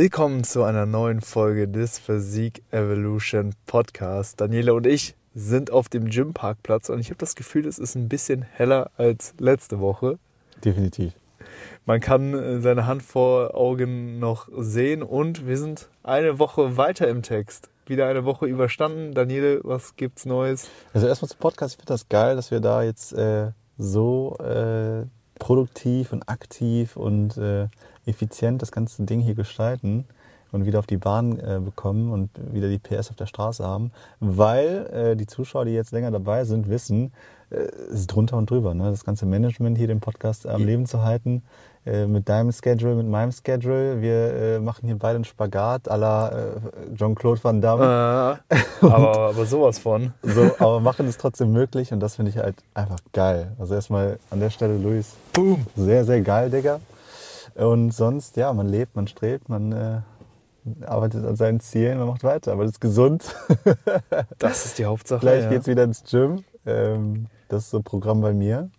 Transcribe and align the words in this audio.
Willkommen 0.00 0.44
zu 0.44 0.62
einer 0.62 0.86
neuen 0.86 1.20
Folge 1.20 1.66
des 1.66 1.98
Physik 1.98 2.62
Evolution 2.70 3.52
Podcast. 3.66 4.40
Daniela 4.40 4.74
und 4.74 4.86
ich 4.86 5.16
sind 5.34 5.72
auf 5.72 5.88
dem 5.88 6.08
Gymparkplatz 6.08 6.88
und 6.88 7.00
ich 7.00 7.08
habe 7.08 7.18
das 7.18 7.34
Gefühl, 7.34 7.66
es 7.66 7.80
ist 7.80 7.96
ein 7.96 8.08
bisschen 8.08 8.42
heller 8.42 8.92
als 8.96 9.34
letzte 9.40 9.80
Woche. 9.80 10.20
Definitiv. 10.64 11.14
Man 11.84 11.98
kann 11.98 12.32
äh, 12.32 12.60
seine 12.60 12.86
Hand 12.86 13.02
vor 13.02 13.56
Augen 13.56 14.20
noch 14.20 14.48
sehen 14.56 15.02
und 15.02 15.48
wir 15.48 15.58
sind 15.58 15.88
eine 16.04 16.38
Woche 16.38 16.76
weiter 16.76 17.08
im 17.08 17.22
Text. 17.22 17.68
Wieder 17.86 18.06
eine 18.06 18.24
Woche 18.24 18.46
überstanden. 18.46 19.14
Daniele, 19.14 19.58
was 19.64 19.96
gibt's 19.96 20.26
Neues? 20.26 20.70
Also 20.94 21.08
erstmal 21.08 21.28
zum 21.28 21.40
Podcast. 21.40 21.72
Ich 21.72 21.78
finde 21.78 21.94
das 21.94 22.08
geil, 22.08 22.36
dass 22.36 22.52
wir 22.52 22.60
da 22.60 22.84
jetzt 22.84 23.14
äh, 23.14 23.50
so 23.78 24.36
äh, 24.38 25.06
produktiv 25.40 26.12
und 26.12 26.28
aktiv 26.28 26.96
und 26.96 27.36
äh, 27.36 27.66
effizient 28.08 28.62
das 28.62 28.72
ganze 28.72 29.02
Ding 29.04 29.20
hier 29.20 29.34
gestalten 29.34 30.04
und 30.52 30.66
wieder 30.66 30.78
auf 30.78 30.86
die 30.86 30.96
Bahn 30.96 31.38
äh, 31.38 31.60
bekommen 31.62 32.10
und 32.10 32.30
wieder 32.52 32.68
die 32.68 32.78
PS 32.78 33.10
auf 33.10 33.16
der 33.16 33.26
Straße 33.26 33.64
haben, 33.64 33.92
weil 34.20 34.86
äh, 34.92 35.16
die 35.16 35.26
Zuschauer, 35.26 35.64
die 35.66 35.72
jetzt 35.72 35.92
länger 35.92 36.10
dabei 36.10 36.44
sind, 36.44 36.68
wissen, 36.68 37.12
äh, 37.50 37.56
es 37.90 38.00
ist 38.00 38.06
drunter 38.08 38.36
und 38.36 38.50
drüber. 38.50 38.74
Ne? 38.74 38.90
Das 38.90 39.04
ganze 39.04 39.26
Management 39.26 39.76
hier 39.78 39.88
den 39.88 40.00
Podcast 40.00 40.46
am 40.46 40.64
Leben 40.64 40.86
zu 40.86 41.02
halten, 41.02 41.42
äh, 41.84 42.06
mit 42.06 42.28
deinem 42.28 42.52
Schedule, 42.52 42.94
mit 42.94 43.06
meinem 43.06 43.32
Schedule. 43.32 44.00
Wir 44.00 44.34
äh, 44.34 44.58
machen 44.58 44.86
hier 44.86 44.98
beide 44.98 45.16
einen 45.16 45.24
Spagat 45.24 45.90
à 45.90 45.96
la 45.96 46.28
äh, 46.30 46.34
Jean-Claude 46.94 47.42
Van 47.42 47.60
Damme. 47.60 48.38
Äh, 48.48 48.56
aber, 48.86 49.18
aber 49.30 49.46
sowas 49.46 49.78
von. 49.78 50.12
So, 50.22 50.50
aber 50.58 50.80
machen 50.80 51.06
es 51.08 51.18
trotzdem 51.18 51.52
möglich 51.52 51.92
und 51.92 52.00
das 52.00 52.16
finde 52.16 52.30
ich 52.30 52.38
halt 52.38 52.56
einfach 52.74 52.98
geil. 53.12 53.52
Also 53.58 53.74
erstmal 53.74 54.18
an 54.30 54.40
der 54.40 54.50
Stelle, 54.50 54.76
Luis, 54.76 55.14
Boom. 55.32 55.66
sehr, 55.76 56.04
sehr 56.04 56.20
geil, 56.20 56.50
Digga. 56.50 56.80
Und 57.58 57.90
sonst, 57.90 58.36
ja, 58.36 58.52
man 58.52 58.68
lebt, 58.68 58.94
man 58.94 59.08
strebt, 59.08 59.48
man 59.48 59.72
äh, 59.72 60.00
arbeitet 60.86 61.24
an 61.24 61.34
seinen 61.34 61.58
Zielen, 61.58 61.98
man 61.98 62.06
macht 62.06 62.22
weiter, 62.22 62.52
aber 62.52 62.62
das 62.62 62.72
ist 62.72 62.80
gesund. 62.80 63.34
Das 64.38 64.64
ist 64.64 64.78
die 64.78 64.84
Hauptsache. 64.84 65.20
Gleich 65.20 65.44
ja. 65.44 65.50
geht's 65.50 65.66
wieder 65.66 65.82
ins 65.82 66.04
Gym. 66.04 66.44
Ähm, 66.64 67.26
das 67.48 67.64
ist 67.64 67.70
so 67.70 67.78
ein 67.78 67.82
Programm 67.82 68.20
bei 68.20 68.32
mir. 68.32 68.70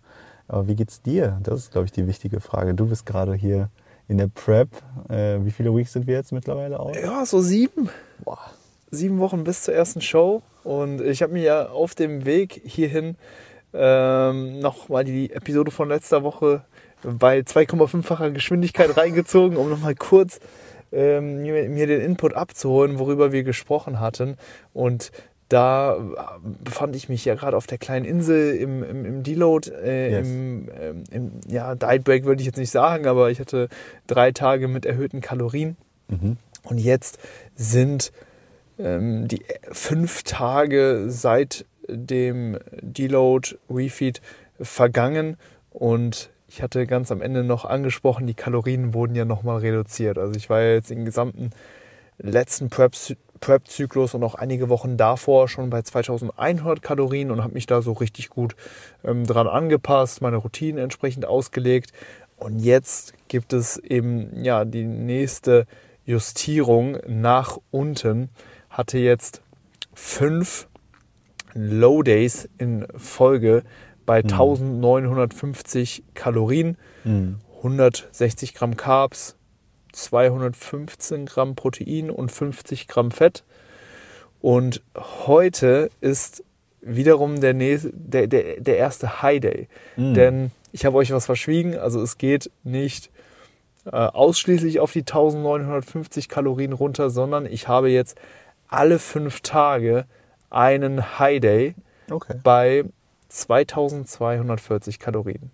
Aber 0.48 0.66
wie 0.66 0.74
geht's 0.74 1.02
dir? 1.02 1.38
Das 1.42 1.58
ist, 1.58 1.72
glaube 1.72 1.84
ich, 1.84 1.92
die 1.92 2.06
wichtige 2.06 2.40
Frage. 2.40 2.74
Du 2.74 2.86
bist 2.86 3.04
gerade 3.04 3.34
hier 3.34 3.68
in 4.08 4.18
der 4.18 4.28
Prep. 4.28 4.70
Äh, 5.08 5.44
wie 5.44 5.50
viele 5.50 5.74
Weeks 5.76 5.92
sind 5.92 6.06
wir 6.06 6.14
jetzt 6.14 6.32
mittlerweile 6.32 6.80
aus? 6.80 6.96
Ja, 6.96 7.24
so 7.26 7.40
sieben. 7.40 7.90
Boah. 8.24 8.38
Sieben 8.90 9.18
Wochen 9.18 9.44
bis 9.44 9.64
zur 9.64 9.74
ersten 9.74 10.00
Show. 10.00 10.42
Und 10.64 11.00
ich 11.02 11.22
habe 11.22 11.34
mir 11.34 11.42
ja 11.42 11.68
auf 11.68 11.94
dem 11.94 12.24
Weg 12.24 12.62
hierhin 12.64 13.16
ähm, 13.72 14.58
nochmal 14.60 15.04
die 15.04 15.30
Episode 15.30 15.70
von 15.70 15.88
letzter 15.88 16.22
Woche 16.22 16.64
bei 17.02 17.40
2,5-facher 17.40 18.30
Geschwindigkeit 18.30 18.96
reingezogen, 18.96 19.56
um 19.56 19.70
nochmal 19.70 19.94
kurz 19.94 20.40
ähm, 20.92 21.42
mir, 21.42 21.86
den 21.86 22.00
Input 22.00 22.34
abzuholen, 22.34 22.98
worüber 22.98 23.32
wir 23.32 23.42
gesprochen 23.42 24.00
hatten. 24.00 24.36
Und 24.72 25.12
da 25.48 25.96
befand 26.64 26.94
ich 26.94 27.08
mich 27.08 27.24
ja 27.24 27.34
gerade 27.34 27.56
auf 27.56 27.66
der 27.66 27.78
kleinen 27.78 28.04
Insel 28.04 28.54
im, 28.54 28.84
im, 28.84 29.04
im 29.04 29.22
Deload, 29.22 29.70
äh, 29.70 30.10
Yes. 30.12 30.28
im, 30.28 30.68
ähm, 30.80 31.04
im 31.10 31.30
ja, 31.48 31.74
Diet 31.74 32.04
Break 32.04 32.24
würde 32.24 32.40
ich 32.40 32.46
jetzt 32.46 32.58
nicht 32.58 32.70
sagen, 32.70 33.06
aber 33.06 33.30
ich 33.30 33.40
hatte 33.40 33.68
drei 34.06 34.30
Tage 34.32 34.68
mit 34.68 34.86
erhöhten 34.86 35.20
Kalorien. 35.20 35.76
Mhm. 36.08 36.36
Und 36.64 36.78
jetzt 36.78 37.18
sind 37.56 38.12
ähm, 38.78 39.26
die 39.26 39.42
fünf 39.72 40.22
Tage 40.22 41.06
seit 41.08 41.64
dem 41.88 42.58
Deload 42.80 43.56
Refeed 43.68 44.20
vergangen 44.60 45.36
und 45.70 46.30
ich 46.50 46.62
hatte 46.62 46.84
ganz 46.88 47.12
am 47.12 47.22
Ende 47.22 47.44
noch 47.44 47.64
angesprochen, 47.64 48.26
die 48.26 48.34
Kalorien 48.34 48.92
wurden 48.92 49.14
ja 49.14 49.24
nochmal 49.24 49.58
reduziert. 49.58 50.18
Also 50.18 50.34
ich 50.34 50.50
war 50.50 50.60
ja 50.60 50.72
jetzt 50.72 50.90
im 50.90 51.04
gesamten 51.04 51.50
letzten 52.18 52.70
Prep- 52.70 53.16
Prep-Zyklus 53.38 54.14
und 54.14 54.24
auch 54.24 54.34
einige 54.34 54.68
Wochen 54.68 54.96
davor 54.96 55.48
schon 55.48 55.70
bei 55.70 55.80
2100 55.82 56.82
Kalorien 56.82 57.30
und 57.30 57.42
habe 57.42 57.54
mich 57.54 57.66
da 57.66 57.82
so 57.82 57.92
richtig 57.92 58.30
gut 58.30 58.56
ähm, 59.04 59.26
dran 59.26 59.46
angepasst, 59.46 60.22
meine 60.22 60.38
Routinen 60.38 60.82
entsprechend 60.82 61.24
ausgelegt. 61.24 61.92
Und 62.36 62.58
jetzt 62.58 63.14
gibt 63.28 63.52
es 63.52 63.78
eben 63.78 64.42
ja 64.42 64.64
die 64.64 64.84
nächste 64.84 65.66
Justierung 66.04 66.98
nach 67.06 67.58
unten. 67.70 68.28
Hatte 68.68 68.98
jetzt 68.98 69.40
fünf 69.94 70.66
Low 71.54 72.02
Days 72.02 72.48
in 72.58 72.86
Folge 72.96 73.62
bei 74.10 74.24
1950 74.24 76.02
Kalorien, 76.14 76.76
Mhm. 77.04 77.36
160 77.62 78.54
Gramm 78.54 78.76
Carbs, 78.76 79.36
215 79.92 81.26
Gramm 81.26 81.54
Protein 81.54 82.10
und 82.10 82.32
50 82.32 82.88
Gramm 82.88 83.12
Fett. 83.12 83.44
Und 84.40 84.82
heute 84.96 85.90
ist 86.00 86.42
wiederum 86.80 87.40
der, 87.40 87.54
nächste, 87.54 87.92
der, 87.92 88.26
der, 88.26 88.60
der 88.60 88.78
erste 88.78 89.22
High 89.22 89.38
Day. 89.38 89.68
Mhm. 89.96 90.14
Denn 90.14 90.50
ich 90.72 90.84
habe 90.84 90.96
euch 90.96 91.12
was 91.12 91.26
verschwiegen. 91.26 91.78
Also 91.78 92.02
es 92.02 92.18
geht 92.18 92.50
nicht 92.64 93.10
äh, 93.84 93.90
ausschließlich 93.90 94.80
auf 94.80 94.90
die 94.90 95.00
1950 95.02 96.28
Kalorien 96.28 96.72
runter, 96.72 97.10
sondern 97.10 97.46
ich 97.46 97.68
habe 97.68 97.90
jetzt 97.90 98.18
alle 98.66 98.98
fünf 98.98 99.40
Tage 99.42 100.04
einen 100.50 101.20
High 101.20 101.38
Day 101.40 101.74
Okay. 102.10 102.34
bei 102.42 102.84
2240 103.30 104.98
Kalorien. 104.98 105.50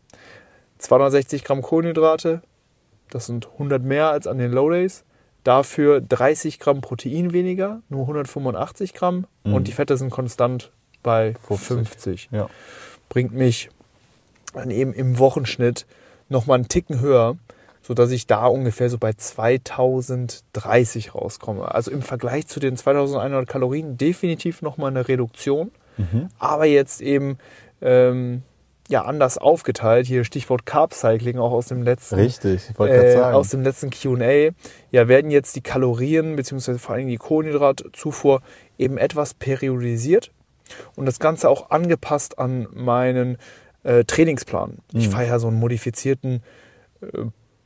260 0.78 1.44
Gramm 1.44 1.62
Kohlenhydrate, 1.62 2.42
das 3.10 3.26
sind 3.26 3.48
100 3.52 3.82
mehr 3.82 4.10
als 4.10 4.26
an 4.26 4.38
den 4.38 4.52
Low 4.52 4.70
Days. 4.70 5.04
Dafür 5.44 6.00
30 6.00 6.58
Gramm 6.58 6.80
Protein 6.80 7.32
weniger, 7.32 7.82
nur 7.88 8.02
185 8.02 8.94
Gramm. 8.94 9.26
Mhm. 9.44 9.54
Und 9.54 9.68
die 9.68 9.72
Fette 9.72 9.96
sind 9.96 10.10
konstant 10.10 10.72
bei 11.02 11.34
50. 11.46 11.76
50. 11.76 12.28
Ja. 12.32 12.48
Bringt 13.08 13.32
mich 13.32 13.70
dann 14.54 14.70
eben 14.70 14.92
im 14.92 15.18
Wochenschnitt 15.18 15.86
nochmal 16.28 16.56
einen 16.56 16.68
Ticken 16.68 17.00
höher, 17.00 17.36
sodass 17.82 18.10
ich 18.10 18.26
da 18.26 18.46
ungefähr 18.46 18.90
so 18.90 18.98
bei 18.98 19.12
2030 19.12 21.14
rauskomme. 21.14 21.72
Also 21.72 21.92
im 21.92 22.02
Vergleich 22.02 22.48
zu 22.48 22.58
den 22.58 22.76
2100 22.76 23.48
Kalorien 23.48 23.96
definitiv 23.96 24.62
nochmal 24.62 24.90
eine 24.90 25.06
Reduktion 25.06 25.70
Mhm. 25.98 26.28
aber 26.38 26.66
jetzt 26.66 27.00
eben 27.00 27.38
ähm, 27.82 28.42
ja 28.88 29.04
anders 29.04 29.36
aufgeteilt. 29.38 30.06
Hier 30.06 30.24
Stichwort 30.24 30.64
Carb 30.66 30.94
Cycling 30.94 31.38
auch 31.38 31.52
aus 31.52 31.66
dem 31.68 31.82
letzten 31.82 32.16
Richtig, 32.16 32.70
ich 32.70 32.78
wollte 32.78 32.94
äh, 33.04 33.12
sagen. 33.14 33.34
aus 33.36 33.50
dem 33.50 33.62
letzten 33.62 33.90
Q&A. 33.90 34.50
Ja, 34.90 35.08
werden 35.08 35.30
jetzt 35.30 35.56
die 35.56 35.60
Kalorien 35.60 36.36
beziehungsweise 36.36 36.78
vor 36.78 36.94
allem 36.94 37.08
die 37.08 37.16
Kohlenhydratzufuhr 37.16 38.40
eben 38.78 38.96
etwas 38.98 39.34
periodisiert 39.34 40.30
und 40.94 41.06
das 41.06 41.18
Ganze 41.18 41.48
auch 41.48 41.70
angepasst 41.70 42.38
an 42.38 42.66
meinen 42.72 43.38
äh, 43.82 44.04
Trainingsplan. 44.04 44.78
Ich 44.94 45.08
Mhm. 45.08 45.12
fahre 45.12 45.26
ja 45.26 45.38
so 45.38 45.48
einen 45.48 45.58
modifizierten 45.58 46.42
äh, 47.02 47.06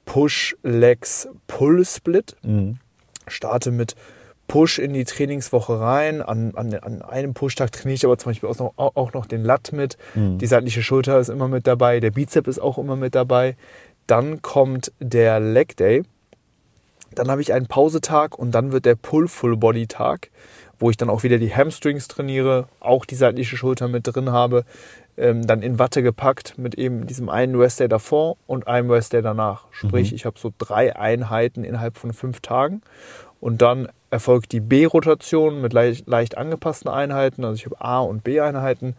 Push-Legs-Pull-Split 0.07 2.37
Mhm. 2.43 2.79
starte 3.29 3.71
mit 3.71 3.95
Push 4.51 4.81
in 4.81 4.93
die 4.95 5.05
Trainingswoche 5.05 5.79
rein. 5.79 6.23
An, 6.23 6.53
an, 6.57 6.75
an 6.75 7.03
einem 7.03 7.35
Pushtag 7.35 7.71
trainiere 7.71 7.95
ich 7.95 8.05
aber 8.05 8.19
zum 8.19 8.31
Beispiel 8.31 8.49
auch 8.49 8.59
noch, 8.59 8.73
auch 8.77 9.13
noch 9.13 9.27
den 9.27 9.45
Lat 9.45 9.71
mit. 9.73 9.97
Mhm. 10.17 10.39
Die 10.39 10.47
seitliche 10.47 10.83
Schulter 10.83 11.21
ist 11.21 11.29
immer 11.29 11.47
mit 11.47 11.69
dabei. 11.69 12.01
Der 12.01 12.11
Bizep 12.11 12.49
ist 12.49 12.59
auch 12.59 12.77
immer 12.77 12.97
mit 12.97 13.15
dabei. 13.15 13.57
Dann 14.09 14.43
kommt 14.43 14.91
der 14.99 15.39
Leg 15.39 15.77
Day. 15.77 16.03
Dann 17.15 17.31
habe 17.31 17.43
ich 17.43 17.53
einen 17.53 17.67
Pausetag 17.67 18.37
und 18.37 18.51
dann 18.51 18.73
wird 18.73 18.87
der 18.87 18.97
Pull-Full-Body-Tag, 18.97 20.31
wo 20.81 20.91
ich 20.91 20.97
dann 20.97 21.11
auch 21.11 21.23
wieder 21.23 21.39
die 21.39 21.55
Hamstrings 21.55 22.09
trainiere, 22.09 22.67
auch 22.81 23.05
die 23.05 23.15
seitliche 23.15 23.57
Schulter 23.57 23.87
mit 23.87 24.03
drin 24.05 24.33
habe. 24.33 24.65
Ähm, 25.17 25.47
dann 25.47 25.63
in 25.63 25.79
Watte 25.79 26.03
gepackt 26.03 26.59
mit 26.59 26.75
eben 26.75 27.07
diesem 27.07 27.29
einen 27.29 27.55
Rest 27.55 27.79
Day 27.79 27.89
davor 27.89 28.37
und 28.49 28.67
einem 28.67 28.91
Rest 28.91 29.13
Day 29.13 29.23
danach. 29.23 29.67
Sprich, 29.71 30.11
Mhm. 30.11 30.17
ich 30.17 30.25
habe 30.25 30.41
so 30.41 30.53
drei 30.59 30.97
Einheiten 30.97 31.63
innerhalb 31.63 31.99
von 31.99 32.13
fünf 32.13 32.41
Tagen. 32.41 32.83
Und 33.41 33.63
dann 33.63 33.89
erfolgt 34.11 34.53
die 34.53 34.61
B-Rotation 34.61 35.61
mit 35.61 35.73
leicht, 35.73 36.07
leicht 36.09 36.37
angepassten 36.37 36.91
Einheiten. 36.91 37.45
Also 37.45 37.57
ich 37.57 37.67
habe 37.67 37.81
A- 37.81 38.01
und 38.01 38.25
B-Einheiten. 38.25 38.97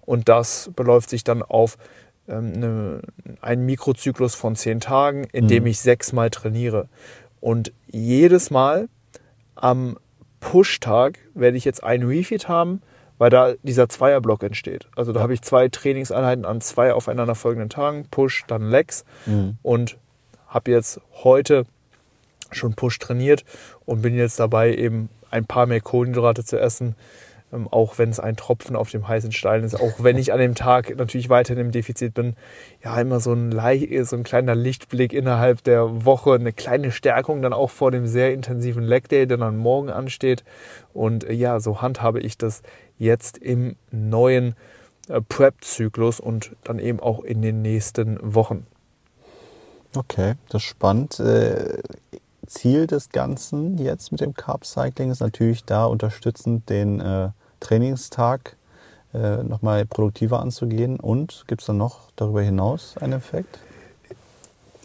Und 0.00 0.28
das 0.28 0.70
beläuft 0.74 1.10
sich 1.10 1.24
dann 1.24 1.42
auf 1.42 1.76
ähm, 2.28 2.52
eine, 2.54 3.00
einen 3.42 3.66
Mikrozyklus 3.66 4.34
von 4.34 4.56
zehn 4.56 4.80
Tagen, 4.80 5.24
in 5.32 5.48
dem 5.48 5.64
Mhm. 5.64 5.68
ich 5.68 5.80
sechsmal 5.80 6.30
trainiere. 6.30 6.88
Und 7.40 7.72
jedes 7.86 8.50
Mal 8.50 8.88
am 9.54 9.98
Push-Tag 10.40 11.18
werde 11.34 11.56
ich 11.56 11.64
jetzt 11.64 11.82
einen 11.84 12.06
Refeed 12.08 12.48
haben, 12.48 12.80
weil 13.18 13.30
da 13.30 13.54
dieser 13.62 13.88
Zweierblock 13.88 14.42
entsteht. 14.42 14.88
Also 14.96 15.12
da 15.12 15.20
habe 15.20 15.34
ich 15.34 15.42
zwei 15.42 15.68
Trainingseinheiten 15.68 16.44
an 16.44 16.60
zwei 16.60 16.92
aufeinanderfolgenden 16.92 17.68
Tagen, 17.70 18.06
Push, 18.10 18.44
dann 18.46 18.70
Legs 18.70 19.04
Mhm. 19.26 19.58
und 19.62 19.98
habe 20.48 20.70
jetzt 20.70 21.00
heute 21.22 21.64
schon 22.50 22.74
Push 22.74 22.98
trainiert 22.98 23.44
und 23.84 24.02
bin 24.02 24.14
jetzt 24.14 24.40
dabei, 24.40 24.74
eben 24.74 25.08
ein 25.30 25.46
paar 25.46 25.66
mehr 25.66 25.80
Kohlenhydrate 25.80 26.44
zu 26.44 26.58
essen, 26.58 26.94
ähm, 27.54 27.68
auch 27.70 27.98
wenn 27.98 28.10
es 28.10 28.20
ein 28.20 28.36
Tropfen 28.36 28.76
auf 28.76 28.90
dem 28.90 29.06
heißen 29.06 29.32
Stein 29.32 29.64
ist, 29.64 29.74
auch 29.74 29.92
wenn 29.98 30.18
ich 30.18 30.32
an 30.32 30.38
dem 30.38 30.54
Tag 30.54 30.96
natürlich 30.96 31.28
weiterhin 31.28 31.66
im 31.66 31.72
Defizit 31.72 32.14
bin, 32.14 32.36
ja, 32.82 33.00
immer 33.00 33.20
so 33.20 33.32
ein, 33.32 33.52
so 34.04 34.16
ein 34.16 34.22
kleiner 34.22 34.54
Lichtblick 34.54 35.12
innerhalb 35.12 35.62
der 35.64 36.04
Woche, 36.04 36.34
eine 36.34 36.52
kleine 36.52 36.90
Stärkung 36.90 37.42
dann 37.42 37.52
auch 37.52 37.70
vor 37.70 37.90
dem 37.90 38.06
sehr 38.06 38.32
intensiven 38.32 38.82
Leg 38.82 39.08
Day, 39.08 39.26
der 39.26 39.36
dann 39.36 39.56
morgen 39.56 39.90
ansteht. 39.90 40.44
Und 40.92 41.24
äh, 41.24 41.32
ja, 41.32 41.60
so 41.60 41.80
handhabe 41.80 42.20
ich 42.20 42.36
das 42.36 42.62
jetzt 42.98 43.38
im 43.38 43.76
neuen 43.90 44.54
äh, 45.08 45.20
Prep-Zyklus 45.20 46.20
und 46.20 46.52
dann 46.64 46.78
eben 46.78 47.00
auch 47.00 47.22
in 47.22 47.42
den 47.42 47.62
nächsten 47.62 48.18
Wochen. 48.34 48.66
Okay, 49.96 50.34
das 50.48 50.62
ist 50.62 50.68
spannend. 50.68 51.20
Äh, 51.20 51.78
Ziel 52.54 52.86
des 52.86 53.10
Ganzen 53.10 53.78
jetzt 53.78 54.12
mit 54.12 54.20
dem 54.20 54.34
Carb 54.34 54.64
Cycling 54.64 55.10
ist 55.10 55.20
natürlich 55.20 55.64
da 55.64 55.84
unterstützend 55.84 56.70
den 56.70 57.00
äh, 57.00 57.30
Trainingstag 57.60 58.56
äh, 59.12 59.42
nochmal 59.42 59.84
produktiver 59.86 60.40
anzugehen. 60.40 60.98
Und 60.98 61.44
gibt 61.46 61.60
es 61.60 61.66
dann 61.66 61.76
noch 61.76 62.10
darüber 62.16 62.42
hinaus 62.42 62.96
einen 62.98 63.14
Effekt? 63.14 63.58